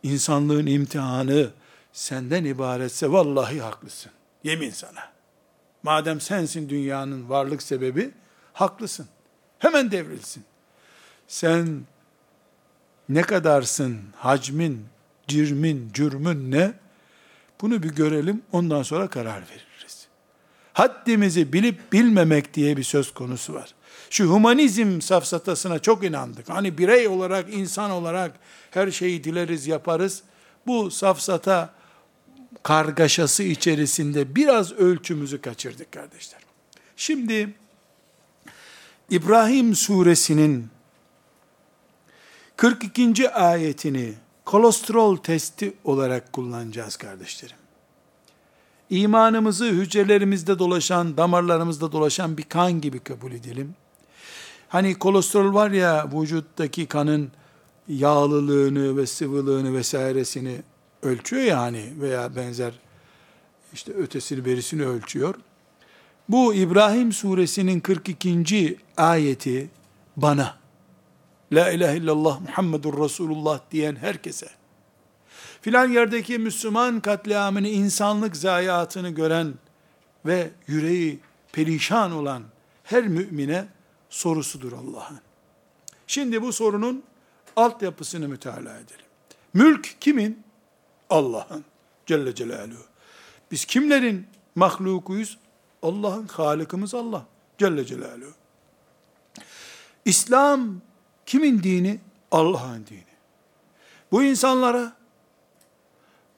[0.03, 1.51] insanlığın imtihanı
[1.93, 4.13] senden ibaretse vallahi haklısın.
[4.45, 5.12] Yemin sana.
[5.83, 8.11] Madem sensin dünyanın varlık sebebi,
[8.53, 9.07] haklısın.
[9.59, 10.45] Hemen devrilsin.
[11.29, 11.81] Sen
[13.09, 14.87] ne kadarsın, hacmin,
[15.29, 16.73] cirmin, cürmün ne?
[17.61, 20.09] Bunu bir görelim, ondan sonra karar veririz.
[20.73, 23.75] Haddimizi bilip bilmemek diye bir söz konusu var.
[24.11, 26.49] Şu humanizm safsatasına çok inandık.
[26.49, 28.33] Hani birey olarak, insan olarak
[28.71, 30.23] her şeyi dileriz, yaparız.
[30.67, 31.75] Bu safsata
[32.63, 36.41] kargaşası içerisinde biraz ölçümüzü kaçırdık kardeşler.
[36.97, 37.55] Şimdi
[39.11, 40.69] İbrahim suresinin
[42.57, 43.31] 42.
[43.31, 47.57] ayetini kolesterol testi olarak kullanacağız kardeşlerim.
[48.91, 53.75] İmanımızı hücrelerimizde dolaşan, damarlarımızda dolaşan bir kan gibi kabul edelim.
[54.69, 57.33] Hani kolesterol var ya vücuttaki kanın
[57.89, 60.63] yağlılığını ve sıvılığını vesairesini
[61.03, 62.73] ölçüyor ya hani veya benzer
[63.73, 65.35] işte ötesini berisini ölçüyor.
[66.29, 68.77] Bu İbrahim suresinin 42.
[68.97, 69.71] ayeti
[70.17, 70.57] bana
[71.53, 74.49] La ilahe illallah Muhammedur Resulullah diyen herkese
[75.61, 79.55] filan yerdeki Müslüman katliamını, insanlık zayiatını gören
[80.27, 81.21] ve yüreği
[81.53, 82.43] perişan olan
[82.85, 83.65] her mümine
[84.11, 85.21] sorusudur Allah'ın.
[86.07, 87.03] Şimdi bu sorunun
[87.57, 89.07] altyapısını mütalaa edelim.
[89.55, 90.43] Mülk kimin?
[91.13, 91.65] Allah'ın
[92.07, 92.85] Celle Celaluhu.
[93.51, 95.39] Biz kimlerin mahlukuyuz?
[95.83, 97.27] Allah'ın halikimiz Allah
[97.59, 98.33] Celle Celaluhu.
[100.05, 100.81] İslam
[101.27, 102.01] kimin dini?
[102.31, 103.13] Allah'ın dini.
[104.13, 104.93] Bu insanlara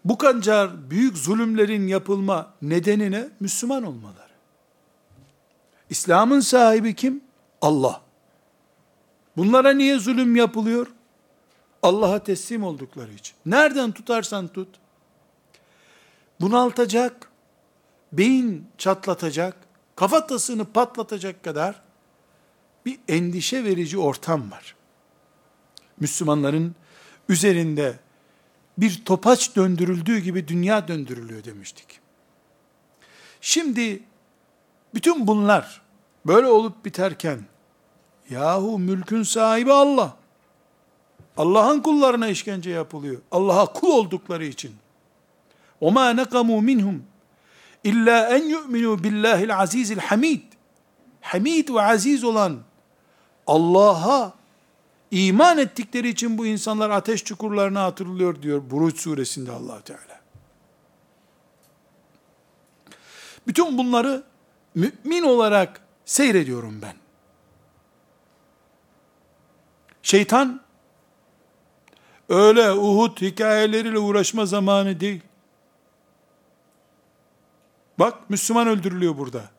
[0.05, 4.35] bu kadar büyük zulümlerin yapılma nedenine Müslüman olmaları.
[5.91, 7.25] İslam'ın sahibi kim?
[7.63, 8.01] Allah.
[9.37, 10.87] Bunlara niye zulüm yapılıyor?
[11.85, 13.37] Allah'a teslim oldukları için.
[13.47, 14.69] Nereden tutarsan tut.
[16.41, 17.31] Bunaltacak,
[18.13, 19.57] beyin çatlatacak,
[19.97, 21.83] kafatasını patlatacak kadar
[22.87, 24.77] bir endişe verici ortam var.
[26.01, 26.75] Müslümanların
[27.29, 27.99] üzerinde
[28.79, 32.01] bir topaç döndürüldüğü gibi dünya döndürülüyor demiştik.
[33.41, 34.03] Şimdi
[34.95, 35.83] bütün bunlar
[36.27, 37.41] böyle olup biterken
[38.31, 40.24] yahu mülkün sahibi Allah.
[41.38, 43.22] Allah'ın kullarına işkence yapılıyor.
[43.32, 44.76] Allah'a kul oldukları için.
[45.82, 47.00] وَمَا نَقَمُوا مِنْهُمْ
[47.84, 50.42] İlla en yu'minu billahil azizil hamid.
[51.22, 52.60] Hamid ve aziz olan
[53.48, 54.34] Allah'a
[55.12, 60.20] iman ettikleri için bu insanlar ateş çukurlarına atılıyor diyor Buruç suresinde allah Teala.
[63.48, 64.24] Bütün bunları
[64.76, 66.96] mümin olarak seyrediyorum ben.
[70.04, 70.62] Şeytan
[72.29, 75.23] öyle Uhud hikayeleriyle uğraşma zamanı değil.
[77.99, 79.51] Bak Müslüman öldürülüyor burada.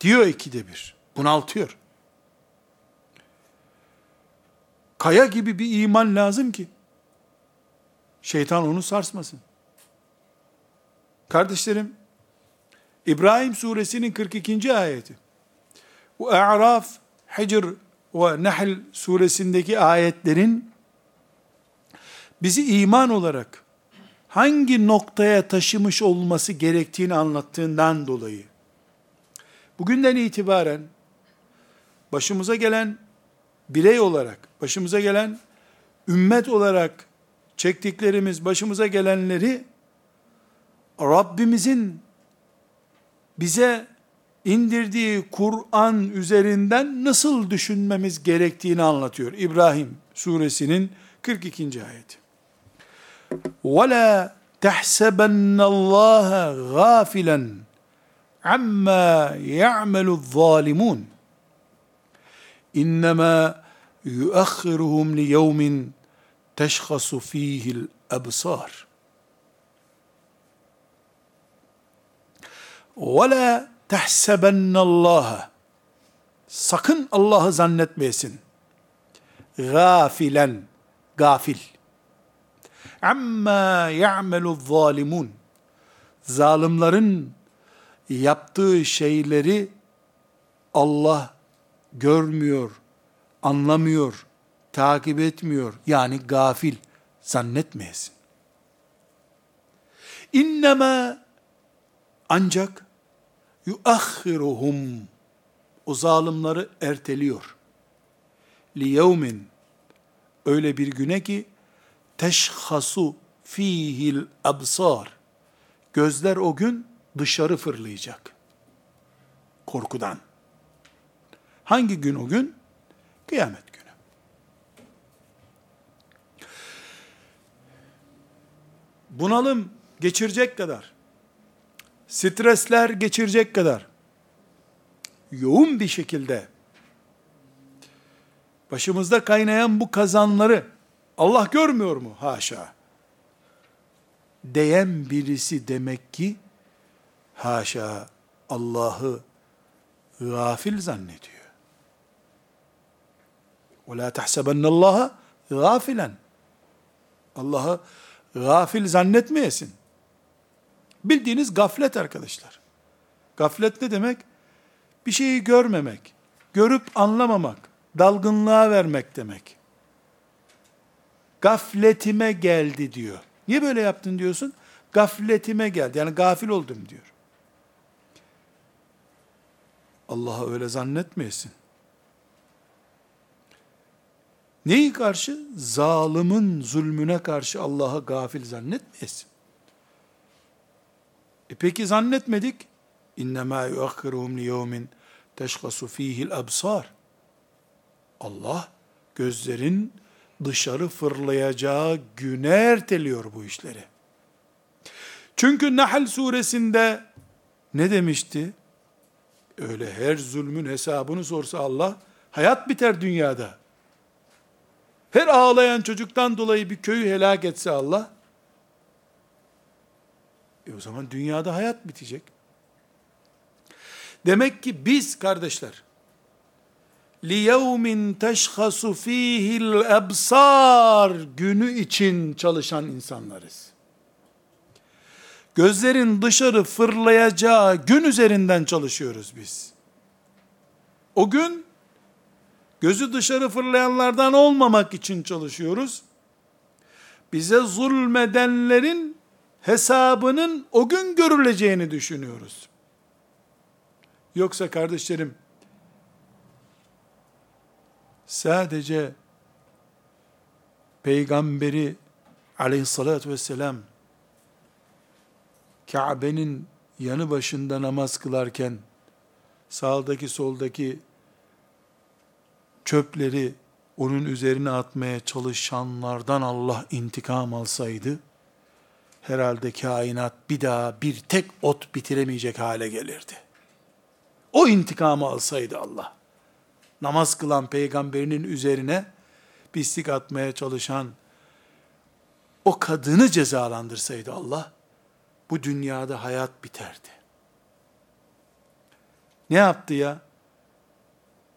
[0.00, 0.94] Diyor ikide bir.
[1.16, 1.76] Bunaltıyor.
[4.98, 6.66] Kaya gibi bir iman lazım ki
[8.22, 9.40] şeytan onu sarsmasın.
[11.28, 11.94] Kardeşlerim,
[13.06, 14.74] İbrahim suresinin 42.
[14.74, 15.14] ayeti,
[16.18, 16.88] bu A'raf,
[17.38, 17.64] Hicr
[18.14, 20.71] ve Nahl suresindeki ayetlerin
[22.42, 23.64] bizi iman olarak
[24.28, 28.44] hangi noktaya taşımış olması gerektiğini anlattığından dolayı
[29.78, 30.80] bugünden itibaren
[32.12, 32.98] başımıza gelen
[33.68, 35.38] birey olarak, başımıza gelen
[36.08, 37.06] ümmet olarak
[37.56, 39.64] çektiklerimiz, başımıza gelenleri
[41.00, 42.00] Rabbimizin
[43.38, 43.86] bize
[44.44, 49.32] indirdiği Kur'an üzerinden nasıl düşünmemiz gerektiğini anlatıyor.
[49.32, 50.90] İbrahim suresinin
[51.22, 51.84] 42.
[51.84, 52.21] ayeti.
[53.63, 56.29] وَلَا تَحْسَبَنَّ اللّٰهَ
[56.77, 57.39] غَافِلًا
[58.45, 60.99] عَمَّا يَعْمَلُ الظَّالِمُونَ
[62.73, 63.63] İnnemâ
[64.05, 65.93] yuakhiruhum li yevmin
[66.55, 68.87] teşhasu fihil ebsar.
[72.97, 75.49] Ve la tehsebennallaha
[76.47, 78.39] sakın Allah'ı zannetmeyesin.
[79.57, 80.61] Gafilen,
[81.17, 81.57] gafil.
[83.02, 85.30] Amma ya'melu zalimun.
[86.22, 87.32] Zalimlerin
[88.08, 89.68] yaptığı şeyleri
[90.74, 91.34] Allah
[91.92, 92.70] görmüyor,
[93.42, 94.26] anlamıyor,
[94.72, 95.74] takip etmiyor.
[95.86, 96.76] Yani gafil
[97.20, 98.14] zannetmeyesin.
[100.32, 101.18] İnnemâ
[102.28, 102.86] ancak
[103.66, 105.08] yuakhiruhum
[105.86, 107.56] o zalimleri erteliyor.
[108.76, 109.48] Li yevmin
[110.46, 111.46] öyle bir güne ki
[112.22, 115.08] teşhasu fihil absar
[115.92, 116.86] gözler o gün
[117.18, 118.32] dışarı fırlayacak.
[119.66, 120.18] Korkudan.
[121.64, 122.54] Hangi gün o gün?
[123.26, 123.90] Kıyamet günü.
[129.10, 130.92] Bunalım geçirecek kadar,
[132.08, 133.86] stresler geçirecek kadar,
[135.32, 136.48] yoğun bir şekilde
[138.70, 140.71] başımızda kaynayan bu kazanları
[141.21, 142.15] Allah görmüyor mu?
[142.19, 142.73] Haşa.
[144.53, 146.35] Diyen birisi demek ki
[147.35, 148.07] haşa
[148.49, 149.19] Allah'ı
[150.19, 151.37] gafil zannediyor.
[153.87, 155.11] وَلَا تَحْسَبَنَّ اللّٰهَ
[155.51, 156.11] غَافِلًا
[157.35, 157.79] Allah'ı
[158.33, 159.73] gafil zannetmeyesin.
[161.03, 162.59] Bildiğiniz gaflet arkadaşlar.
[163.37, 164.17] Gaflet ne demek?
[165.05, 166.13] Bir şeyi görmemek,
[166.53, 167.57] görüp anlamamak,
[167.97, 169.57] dalgınlığa vermek demek.
[171.42, 173.18] Gafletime geldi diyor.
[173.48, 174.52] Niye böyle yaptın diyorsun?
[174.92, 175.98] Gafletime geldi.
[175.98, 177.12] Yani gafil oldum diyor.
[180.08, 181.52] Allah'a öyle zannetmeyesin.
[184.66, 185.46] Neyi karşı?
[185.56, 189.26] Zalimin zulmüne karşı Allah'ı gafil zannetmeyesin.
[191.50, 192.68] E peki zannetmedik.
[193.16, 194.88] İnnemâ yuakhiruhum li yevmin
[195.36, 196.90] teşkasu fihil absar.
[198.20, 198.68] Allah
[199.14, 199.92] gözlerin
[200.44, 203.84] dışarı fırlayacağı güne erteliyor bu işleri.
[205.36, 207.04] Çünkü Nahl suresinde
[207.74, 208.52] ne demişti?
[209.58, 211.96] Öyle her zulmün hesabını sorsa Allah,
[212.30, 213.58] hayat biter dünyada.
[215.10, 218.10] Her ağlayan çocuktan dolayı bir köyü helak etse Allah,
[220.66, 222.22] e o zaman dünyada hayat bitecek.
[224.26, 225.82] Demek ki biz kardeşler,
[227.23, 233.67] لِيَوْمٍ تَشْخَصُ ف۪يهِ الْاَبْصَارِ günü için çalışan insanlarız.
[235.55, 239.73] Gözlerin dışarı fırlayacağı gün üzerinden çalışıyoruz biz.
[241.15, 241.65] O gün
[242.81, 246.01] gözü dışarı fırlayanlardan olmamak için çalışıyoruz.
[247.33, 249.17] Bize zulmedenlerin
[249.61, 252.69] hesabının o gün görüleceğini düşünüyoruz.
[254.35, 255.35] Yoksa kardeşlerim,
[258.32, 259.12] sadece
[261.02, 261.96] peygamberi
[262.58, 263.76] aleyhissalatü vesselam
[265.92, 266.66] Kabe'nin
[266.98, 268.78] yanı başında namaz kılarken
[269.68, 270.98] sağdaki soldaki
[272.84, 273.54] çöpleri
[273.96, 278.18] onun üzerine atmaya çalışanlardan Allah intikam alsaydı,
[279.22, 283.34] herhalde kainat bir daha bir tek ot bitiremeyecek hale gelirdi.
[284.52, 286.21] O intikamı alsaydı Allah,
[287.02, 289.04] namaz kılan peygamberinin üzerine
[289.72, 291.10] pislik atmaya çalışan
[292.64, 294.72] o kadını cezalandırsaydı Allah,
[295.50, 297.08] bu dünyada hayat biterdi.
[299.50, 300.20] Ne yaptı ya?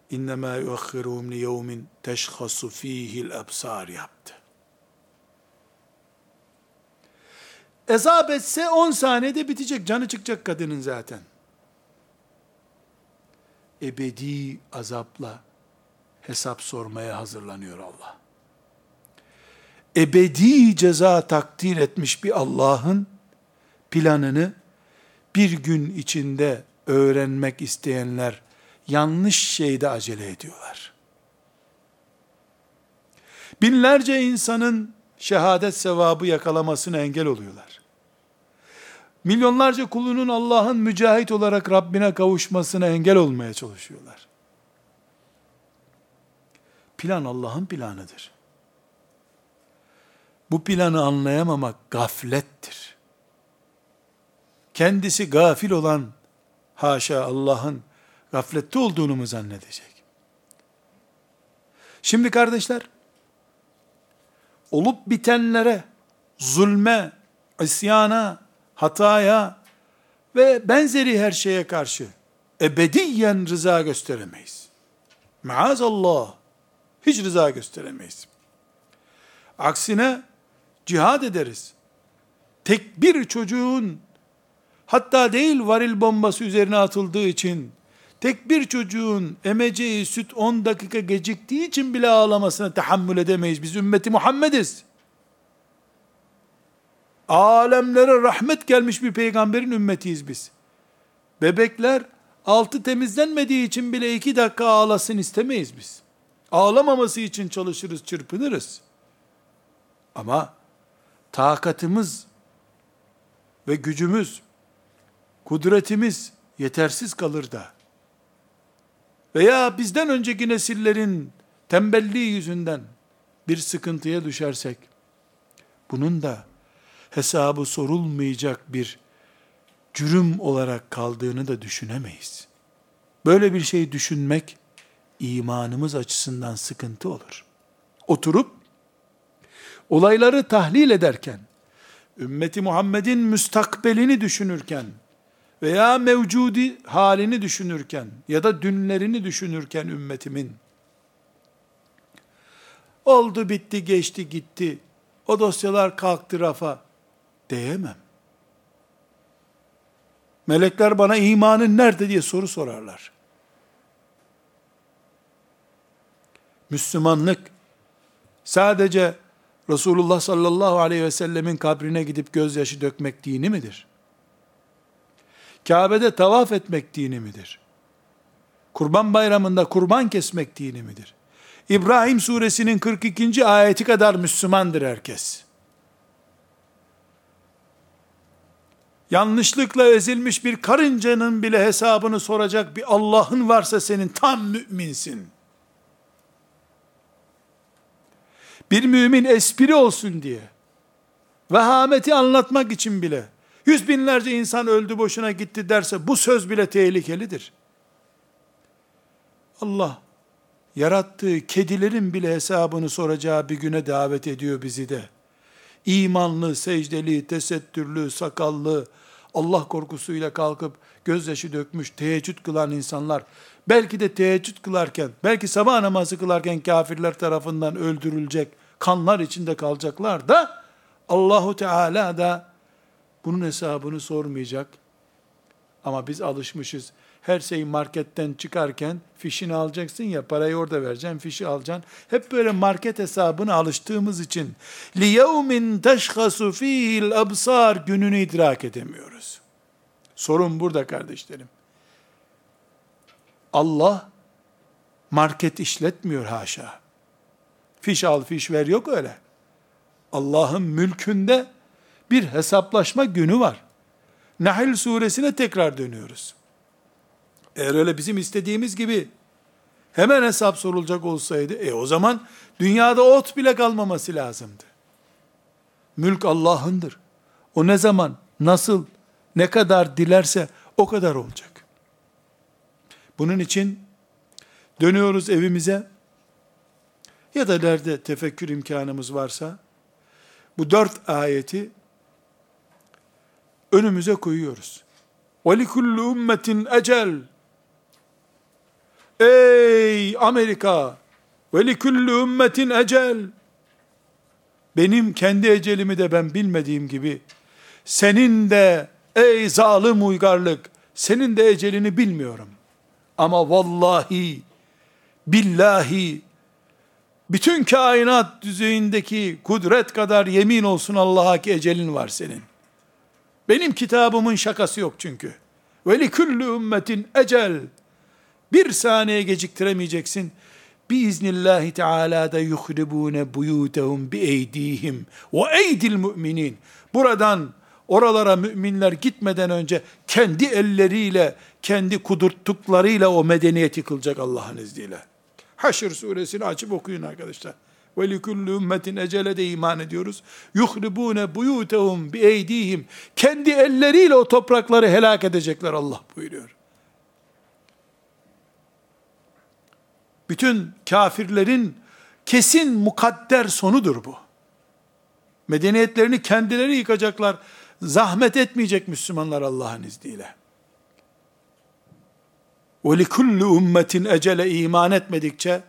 [0.10, 4.34] İnnemâ yuakhiruhum li yevmin teşhasu fîhil absar yaptı.
[7.88, 9.88] Ezap etse 10 saniyede bitecek.
[9.88, 11.20] Canı çıkacak kadının zaten.
[13.86, 15.40] Ebedi azapla
[16.22, 18.18] hesap sormaya hazırlanıyor Allah.
[19.98, 23.08] Ebedi ceza takdir etmiş bir Allah'ın
[23.92, 24.54] planını
[25.36, 28.42] bir gün içinde öğrenmek isteyenler
[28.88, 30.94] yanlış şeyde acele ediyorlar.
[33.62, 37.85] Binlerce insanın şehadet sevabı yakalamasına engel oluyorlar.
[39.26, 44.28] Milyonlarca kulunun Allah'ın mücahit olarak Rabbine kavuşmasına engel olmaya çalışıyorlar.
[46.98, 48.32] Plan Allah'ın planıdır.
[50.52, 52.96] Bu planı anlayamamak gaflettir.
[54.74, 56.12] Kendisi gafil olan,
[56.76, 57.84] haşa Allah'ın
[58.32, 60.04] gaflette olduğunu mu zannedecek?
[62.02, 62.82] Şimdi kardeşler,
[64.72, 65.84] olup bitenlere,
[66.38, 67.12] zulme,
[67.62, 68.45] isyana,
[68.76, 69.58] hataya
[70.36, 72.08] ve benzeri her şeye karşı
[72.62, 74.68] ebediyen rıza gösteremeyiz.
[75.44, 76.34] Maazallah,
[77.06, 78.28] hiç rıza gösteremeyiz.
[79.60, 80.22] Aksine
[80.86, 81.74] cihad ederiz.
[82.66, 84.00] Tek bir çocuğun
[84.86, 87.72] hatta değil varil bombası üzerine atıldığı için
[88.22, 93.64] tek bir çocuğun emeceği süt 10 dakika geciktiği için bile ağlamasına tahammül edemeyiz.
[93.64, 94.85] Biz ümmeti Muhammediz.
[97.30, 100.52] Alemlere rahmet gelmiş bir peygamberin ümmetiyiz biz.
[101.42, 102.04] Bebekler
[102.46, 106.02] altı temizlenmediği için bile iki dakika ağlasın istemeyiz biz.
[106.52, 108.82] Ağlamaması için çalışırız, çırpınırız.
[110.16, 110.54] Ama
[111.32, 112.28] takatımız
[113.68, 114.42] ve gücümüz,
[115.46, 117.66] kudretimiz yetersiz kalır da
[119.36, 121.32] veya bizden önceki nesillerin
[121.70, 122.82] tembelliği yüzünden
[123.48, 124.78] bir sıkıntıya düşersek,
[125.92, 126.46] bunun da
[127.16, 128.99] hesabı sorulmayacak bir
[129.93, 132.47] cürüm olarak kaldığını da düşünemeyiz.
[133.26, 134.57] Böyle bir şey düşünmek,
[135.20, 137.45] imanımız açısından sıkıntı olur.
[138.07, 138.51] Oturup,
[139.89, 141.39] olayları tahlil ederken,
[142.18, 144.86] ümmeti Muhammed'in müstakbelini düşünürken,
[145.61, 150.53] veya mevcudi halini düşünürken ya da dünlerini düşünürken ümmetimin
[153.05, 154.80] oldu bitti geçti gitti
[155.28, 156.85] o dosyalar kalktı rafa
[157.50, 157.96] diyemem.
[160.48, 163.12] Melekler bana imanın nerede diye soru sorarlar.
[166.70, 167.39] Müslümanlık
[168.43, 169.16] sadece
[169.70, 173.88] Resulullah sallallahu aleyhi ve sellemin kabrine gidip gözyaşı dökmek dini midir?
[175.68, 177.60] Kabe'de tavaf etmek dini midir?
[178.74, 181.14] Kurban bayramında kurban kesmek dini midir?
[181.70, 183.46] İbrahim suresinin 42.
[183.46, 185.45] ayeti kadar Müslümandır herkes.
[189.16, 195.28] Yanlışlıkla ezilmiş bir karıncanın bile hesabını soracak bir Allah'ın varsa senin tam müminsin.
[198.72, 200.39] Bir mümin espri olsun diye,
[201.51, 203.26] vehameti anlatmak için bile,
[203.66, 207.53] yüz binlerce insan öldü boşuna gitti derse bu söz bile tehlikelidir.
[209.61, 210.01] Allah
[210.76, 215.09] yarattığı kedilerin bile hesabını soracağı bir güne davet ediyor bizi de.
[215.86, 218.86] İmanlı, secdeli, tesettürlü, sakallı,
[219.36, 223.24] Allah korkusuyla kalkıp gözyaşı dökmüş, teheccüd kılan insanlar,
[223.70, 228.48] belki de teheccüd kılarken, belki sabah namazı kılarken kafirler tarafından öldürülecek,
[228.80, 230.64] kanlar içinde kalacaklar da,
[231.10, 232.50] Allahu Teala da
[233.26, 234.68] bunun hesabını sormayacak.
[235.86, 236.94] Ama biz alışmışız.
[237.25, 241.85] her şeyi marketten çıkarken fişini alacaksın ya parayı orada vereceksin fişi alacaksın.
[242.09, 244.55] Hep böyle market hesabına alıştığımız için
[244.97, 249.41] لِيَوْمٍ تَشْخَسُ ف۪يهِ الْأَبْصَارِ gününü idrak edemiyoruz.
[250.16, 251.49] Sorun burada kardeşlerim.
[253.53, 254.09] Allah
[255.11, 256.81] market işletmiyor haşa.
[257.81, 259.16] Fiş al fiş ver yok öyle.
[260.12, 261.47] Allah'ın mülkünde
[262.11, 263.61] bir hesaplaşma günü var.
[264.41, 266.35] Nahl suresine tekrar dönüyoruz.
[267.57, 269.09] Eğer öyle bizim istediğimiz gibi
[269.93, 272.27] hemen hesap sorulacak olsaydı, e o zaman
[272.61, 274.64] dünyada ot bile kalmaması lazımdı.
[275.97, 276.99] Mülk Allah'ındır.
[277.55, 278.87] O ne zaman, nasıl,
[279.37, 281.64] ne kadar dilerse o kadar olacak.
[283.18, 283.81] Bunun için
[284.81, 285.89] dönüyoruz evimize
[287.35, 289.59] ya da nerede tefekkür imkanımız varsa
[290.59, 291.71] bu dört ayeti
[293.73, 294.85] önümüze koyuyoruz.
[295.45, 297.16] وَلِكُلُّ ümmetin ecel
[299.20, 300.97] Ey Amerika!
[301.53, 303.18] Ve liküllü ümmetin ecel.
[304.78, 307.22] Benim kendi ecelimi de ben bilmediğim gibi,
[307.86, 312.49] senin de ey zalim uygarlık, senin de ecelini bilmiyorum.
[313.18, 314.41] Ama vallahi,
[315.28, 316.22] billahi,
[317.30, 322.41] bütün kainat düzeyindeki kudret kadar yemin olsun Allah'a ki ecelin var senin.
[323.49, 325.34] Benim kitabımın şakası yok çünkü.
[325.88, 327.59] Ve liküllü ümmetin ecel.
[328.56, 330.32] Bir saniye geciktiremeyeceksin.
[330.89, 336.58] Biiznillahi Teala da yuhribune buyutehum bi eydihim ve eydil müminin.
[336.93, 337.49] Buradan
[337.88, 344.99] oralara müminler gitmeden önce kendi elleriyle, kendi kudurttuklarıyla o medeniyet yıkılacak Allah'ın izniyle.
[345.56, 347.53] Haşr suresini açıp okuyun arkadaşlar.
[347.97, 350.24] Ve likulli ümmetin ecele de iman ediyoruz.
[350.53, 352.86] Yuhribune buyutehum bi eydihim.
[353.16, 356.55] Kendi elleriyle o toprakları helak edecekler Allah buyuruyor.
[360.29, 361.77] Bütün kafirlerin
[362.27, 364.16] kesin mukadder sonudur bu.
[365.49, 367.37] Medeniyetlerini kendileri yıkacaklar.
[367.83, 370.35] Zahmet etmeyecek Müslümanlar Allah'ın izniyle.
[372.85, 375.62] وَلِكُلُّ ümmetin ecele iman etmedikçe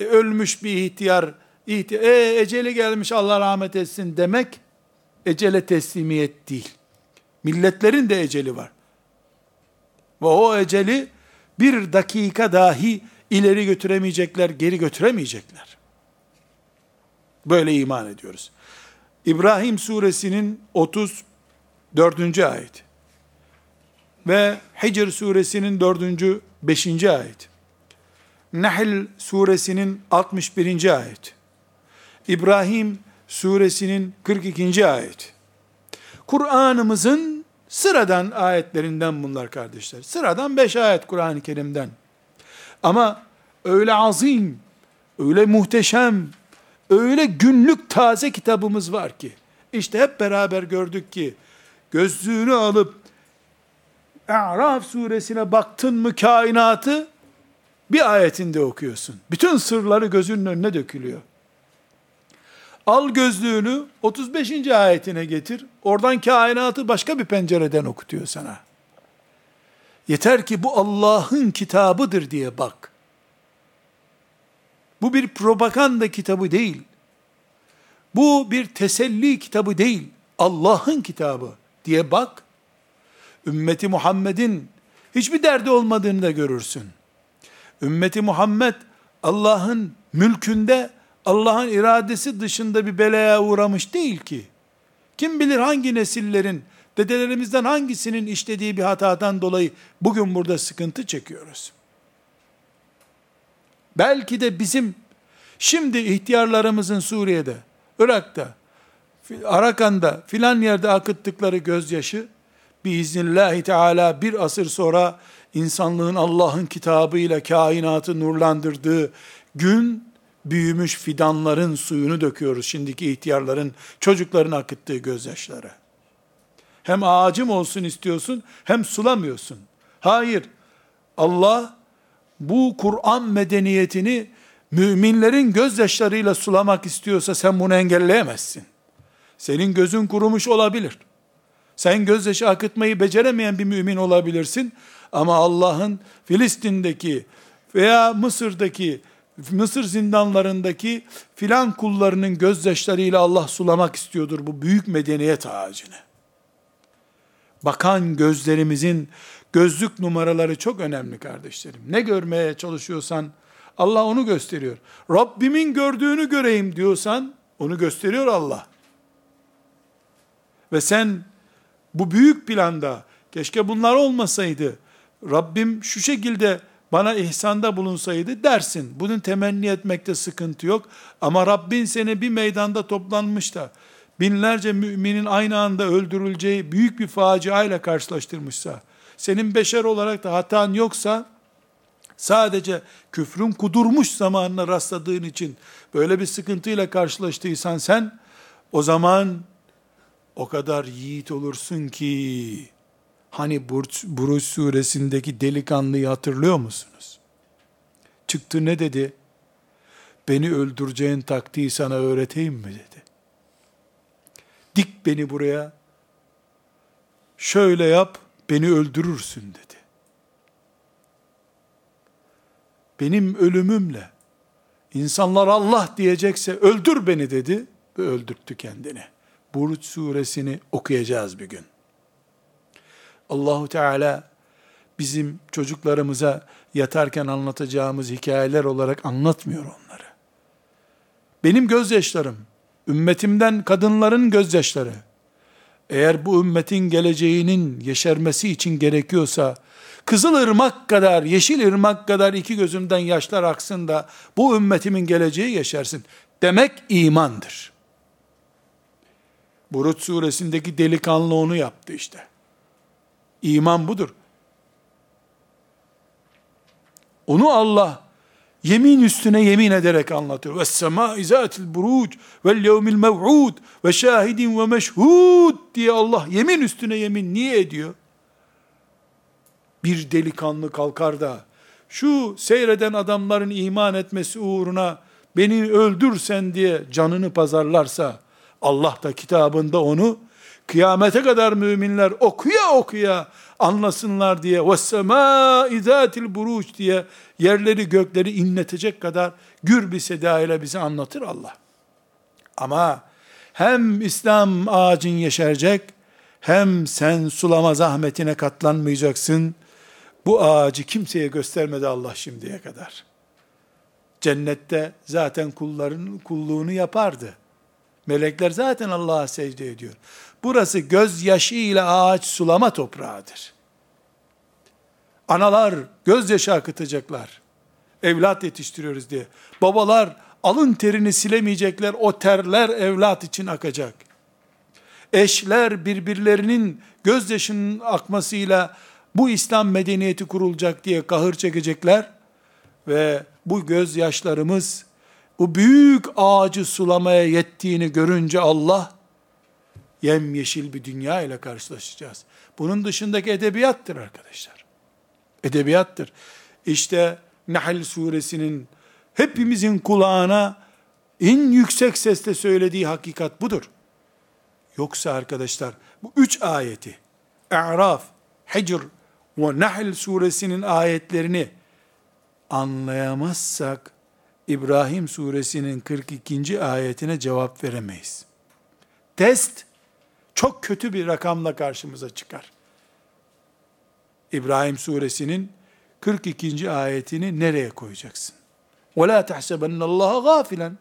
[0.00, 1.34] e, ölmüş bir ihtiyar,
[1.66, 4.60] ihtiyar e, eceli gelmiş Allah rahmet etsin demek
[5.26, 6.68] ecele teslimiyet değil.
[7.44, 8.70] Milletlerin de eceli var.
[10.22, 11.08] Ve o eceli
[11.58, 13.00] bir dakika dahi
[13.31, 15.77] ileri götüremeyecekler, geri götüremeyecekler.
[17.45, 18.51] Böyle iman ediyoruz.
[19.25, 22.39] İbrahim suresinin 34.
[22.39, 22.83] ayet
[24.27, 26.41] ve Hicr suresinin 4.
[26.63, 27.03] 5.
[27.03, 27.49] ayet.
[28.53, 30.97] Nahl suresinin 61.
[30.97, 31.33] ayet.
[32.27, 34.85] İbrahim suresinin 42.
[34.85, 35.33] ayet.
[36.27, 40.01] Kur'an'ımızın sıradan ayetlerinden bunlar kardeşler.
[40.01, 41.89] Sıradan 5 ayet Kur'an-ı Kerim'den.
[42.83, 43.21] Ama
[43.65, 44.59] öyle azim,
[45.19, 46.29] öyle muhteşem,
[46.89, 49.31] öyle günlük taze kitabımız var ki,
[49.73, 51.33] işte hep beraber gördük ki,
[51.91, 52.95] gözlüğünü alıp
[54.27, 57.07] A'raf suresine baktın mı kainatı
[57.91, 59.15] bir ayetinde okuyorsun.
[59.31, 61.19] Bütün sırları gözünün önüne dökülüyor.
[62.85, 64.67] Al gözlüğünü 35.
[64.67, 65.65] ayetine getir.
[65.83, 68.59] Oradan kainatı başka bir pencereden okutuyor sana.
[70.07, 72.91] Yeter ki bu Allah'ın kitabıdır diye bak.
[75.01, 76.81] Bu bir propaganda kitabı değil.
[78.15, 80.07] Bu bir teselli kitabı değil.
[80.37, 81.49] Allah'ın kitabı
[81.85, 82.43] diye bak
[83.47, 84.69] ümmeti Muhammed'in
[85.15, 86.83] hiçbir derdi olmadığını da görürsün.
[87.81, 88.75] Ümmeti Muhammed
[89.23, 90.89] Allah'ın mülkünde
[91.25, 94.45] Allah'ın iradesi dışında bir belaya uğramış değil ki.
[95.17, 96.63] Kim bilir hangi nesillerin,
[96.97, 99.71] dedelerimizden hangisinin işlediği bir hatadan dolayı
[100.01, 101.71] bugün burada sıkıntı çekiyoruz.
[103.97, 104.95] Belki de bizim
[105.59, 107.55] şimdi ihtiyarlarımızın Suriye'de,
[107.99, 108.55] Irak'ta,
[109.45, 112.27] Arakan'da filan yerde akıttıkları gözyaşı
[112.85, 115.19] biiznillahü teala bir asır sonra
[115.53, 119.11] insanlığın Allah'ın kitabıyla kainatı nurlandırdığı
[119.55, 120.11] gün
[120.45, 125.80] büyümüş fidanların suyunu döküyoruz şimdiki ihtiyarların, çocukların akıttığı gözyaşları.
[126.83, 129.57] Hem ağacım olsun istiyorsun, hem sulamıyorsun.
[129.99, 130.43] Hayır,
[131.17, 131.77] Allah
[132.39, 134.27] bu Kur'an medeniyetini
[134.71, 138.63] müminlerin gözyaşlarıyla sulamak istiyorsa sen bunu engelleyemezsin.
[139.37, 140.99] Senin gözün kurumuş olabilir.
[141.75, 144.73] Sen gözyaşı akıtmayı beceremeyen bir mümin olabilirsin.
[145.11, 147.25] Ama Allah'ın Filistin'deki
[147.75, 149.01] veya Mısır'daki,
[149.51, 151.05] Mısır zindanlarındaki
[151.35, 155.95] filan kullarının gözyaşlarıyla Allah sulamak istiyordur bu büyük medeniyet ağacını.
[157.63, 159.09] Bakan gözlerimizin
[159.53, 161.81] Gözlük numaraları çok önemli kardeşlerim.
[161.89, 163.31] Ne görmeye çalışıyorsan
[163.77, 164.77] Allah onu gösteriyor.
[165.11, 168.67] Rabbimin gördüğünü göreyim diyorsan onu gösteriyor Allah.
[170.73, 171.23] Ve sen
[171.93, 174.75] bu büyük planda keşke bunlar olmasaydı,
[175.31, 176.59] Rabbim şu şekilde
[176.91, 178.93] bana ihsanda bulunsaydı dersin.
[178.99, 180.89] Bunun temenni etmekte sıkıntı yok.
[181.21, 183.71] Ama Rabbin seni bir meydanda toplanmış da
[184.21, 188.81] binlerce müminin aynı anda öldürüleceği büyük bir facia ile karşılaştırmışsa,
[189.17, 191.29] senin beşer olarak da hatan yoksa,
[192.17, 195.57] sadece küfrün kudurmuş zamanına rastladığın için
[195.93, 198.19] böyle bir sıkıntıyla karşılaştıysan sen,
[198.71, 199.41] o zaman
[200.35, 202.69] o kadar yiğit olursun ki,
[203.31, 207.19] hani Burç, suresindeki delikanlıyı hatırlıyor musunuz?
[208.27, 209.13] Çıktı ne dedi?
[210.27, 212.90] Beni öldüreceğin taktiği sana öğreteyim mi dedi.
[214.75, 215.73] Dik beni buraya,
[217.37, 218.17] şöyle yap,
[218.49, 219.75] beni öldürürsün dedi.
[222.99, 224.09] Benim ölümümle,
[224.93, 227.65] insanlar Allah diyecekse öldür beni dedi
[227.99, 229.03] ve öldürttü kendini.
[229.53, 231.65] Buruç suresini okuyacağız bir gün.
[233.29, 234.31] Allahu Teala
[234.99, 240.03] bizim çocuklarımıza yatarken anlatacağımız hikayeler olarak anlatmıyor onları.
[241.43, 242.37] Benim gözyaşlarım,
[242.87, 244.93] ümmetimden kadınların gözyaşları,
[245.89, 249.55] eğer bu ümmetin geleceğinin yeşermesi için gerekiyorsa,
[250.05, 256.05] Kızıl ırmak kadar, yeşil ırmak kadar iki gözümden yaşlar aksın da bu ümmetimin geleceği yeşersin.
[256.41, 257.71] Demek imandır.
[259.71, 262.27] Burut suresindeki delikanlı onu yaptı işte.
[263.41, 264.13] İman budur.
[267.27, 268.03] Onu Allah
[268.63, 270.59] yemin üstüne yemin ederek anlatıyor.
[270.59, 276.95] Ve sema izatil buruc vel yevmil mev'ud ve şahidin ve meşhud diye Allah yemin üstüne
[276.95, 277.93] yemin niye ediyor?
[279.83, 281.45] Bir delikanlı kalkar da
[281.89, 284.99] şu seyreden adamların iman etmesi uğruna
[285.37, 288.19] beni öldürsen diye canını pazarlarsa
[288.61, 290.17] Allah da kitabında onu
[290.67, 293.27] kıyamete kadar müminler okuya okuya
[293.61, 297.05] anlasınlar diye ve sema izatil buruç diye
[297.39, 299.31] yerleri gökleri inletecek kadar
[299.63, 301.53] gür bir sedayla bizi anlatır Allah.
[302.57, 303.03] Ama
[303.53, 305.81] hem İslam ağacın yeşerecek
[306.39, 309.55] hem sen sulama zahmetine katlanmayacaksın.
[310.25, 313.03] Bu ağacı kimseye göstermedi Allah şimdiye kadar.
[314.21, 317.33] Cennette zaten kulların kulluğunu yapardı.
[318.07, 319.93] Melekler zaten Allah'a secde ediyor.
[320.43, 323.53] Burası gözyaşı ile ağaç sulama toprağıdır.
[325.27, 325.75] Analar
[326.05, 327.41] gözyaşı akıtacaklar.
[328.03, 329.25] Evlat yetiştiriyoruz diye.
[329.61, 331.95] Babalar alın terini silemeyecekler.
[331.99, 333.93] O terler evlat için akacak.
[335.13, 338.77] Eşler birbirlerinin gözyaşının akmasıyla
[339.15, 342.09] bu İslam medeniyeti kurulacak diye kahır çekecekler.
[342.87, 344.85] Ve bu gözyaşlarımız
[345.39, 349.00] bu büyük ağacı sulamaya yettiğini görünce Allah
[350.01, 352.23] yemyeşil bir dünya ile karşılaşacağız.
[352.59, 354.65] Bunun dışındaki edebiyattır arkadaşlar.
[355.43, 356.13] Edebiyattır.
[356.65, 358.67] İşte Nahl suresinin
[359.13, 360.57] hepimizin kulağına
[361.21, 363.69] en yüksek sesle söylediği hakikat budur.
[364.77, 365.73] Yoksa arkadaşlar
[366.03, 366.97] bu üç ayeti
[367.51, 368.03] A'raf,
[368.55, 368.81] Hicr
[369.37, 371.49] ve Nahl suresinin ayetlerini
[372.49, 373.91] anlayamazsak
[374.47, 376.63] İbrahim suresinin 42.
[376.63, 378.25] ayetine cevap veremeyiz.
[379.17, 379.65] Test
[380.34, 382.52] çok kötü bir rakamla karşımıza çıkar.
[384.32, 385.52] İbrahim suresinin
[386.00, 386.70] 42.
[386.70, 388.36] ayetini nereye koyacaksın?
[388.96, 390.72] وَلَا تَحْسَبَنَّ اللّٰهَ غَافِلًا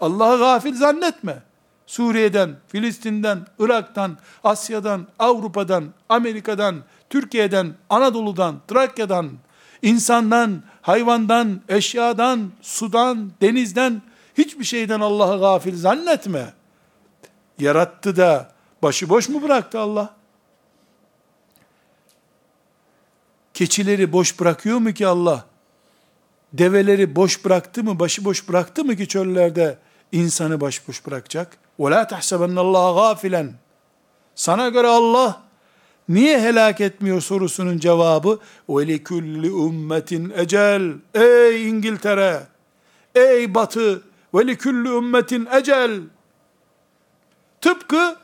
[0.00, 1.42] Allah'ı gafil zannetme.
[1.86, 9.30] Suriye'den, Filistin'den, Irak'tan, Asya'dan, Avrupa'dan, Amerika'dan, Türkiye'den, Anadolu'dan, Trakya'dan,
[9.82, 14.02] insandan, hayvandan, eşyadan, sudan, denizden,
[14.38, 16.52] hiçbir şeyden Allah'ı gafil zannetme.
[17.60, 20.14] Yarattı da başıboş mu bıraktı Allah?
[23.54, 25.44] Keçileri boş bırakıyor mu ki Allah?
[26.52, 29.78] Develeri boş bıraktı mı, başıboş bıraktı mı ki çöllerde
[30.12, 31.58] insanı başıboş bırakacak?
[31.78, 33.48] وَلَا تَحْسَبَنَّ اللّٰهَ غَافِلًا
[34.34, 35.42] Sana göre Allah
[36.08, 42.42] niye helak etmiyor sorusunun cevabı وَلِكُلِّ ümmetin ecel Ey İngiltere,
[43.14, 44.02] ey Batı,
[44.34, 46.00] وَلِكُلِّ ümmetin ecel
[47.61, 48.17] Tıpkı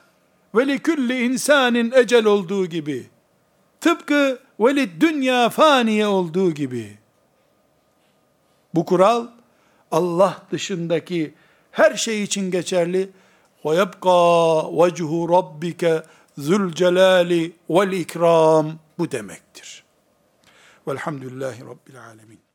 [0.56, 3.10] ve likülli insanin ecel olduğu gibi.
[3.82, 6.98] Tıpkı ve dünya faniye olduğu gibi.
[8.74, 9.28] Bu kural
[9.92, 11.34] Allah dışındaki
[11.72, 13.10] her şey için geçerli.
[13.66, 16.04] Ve yebqa vechu rabbike
[16.38, 19.84] zul celali vel ikram bu demektir.
[20.88, 22.47] Velhamdülillahi rabbil alemin.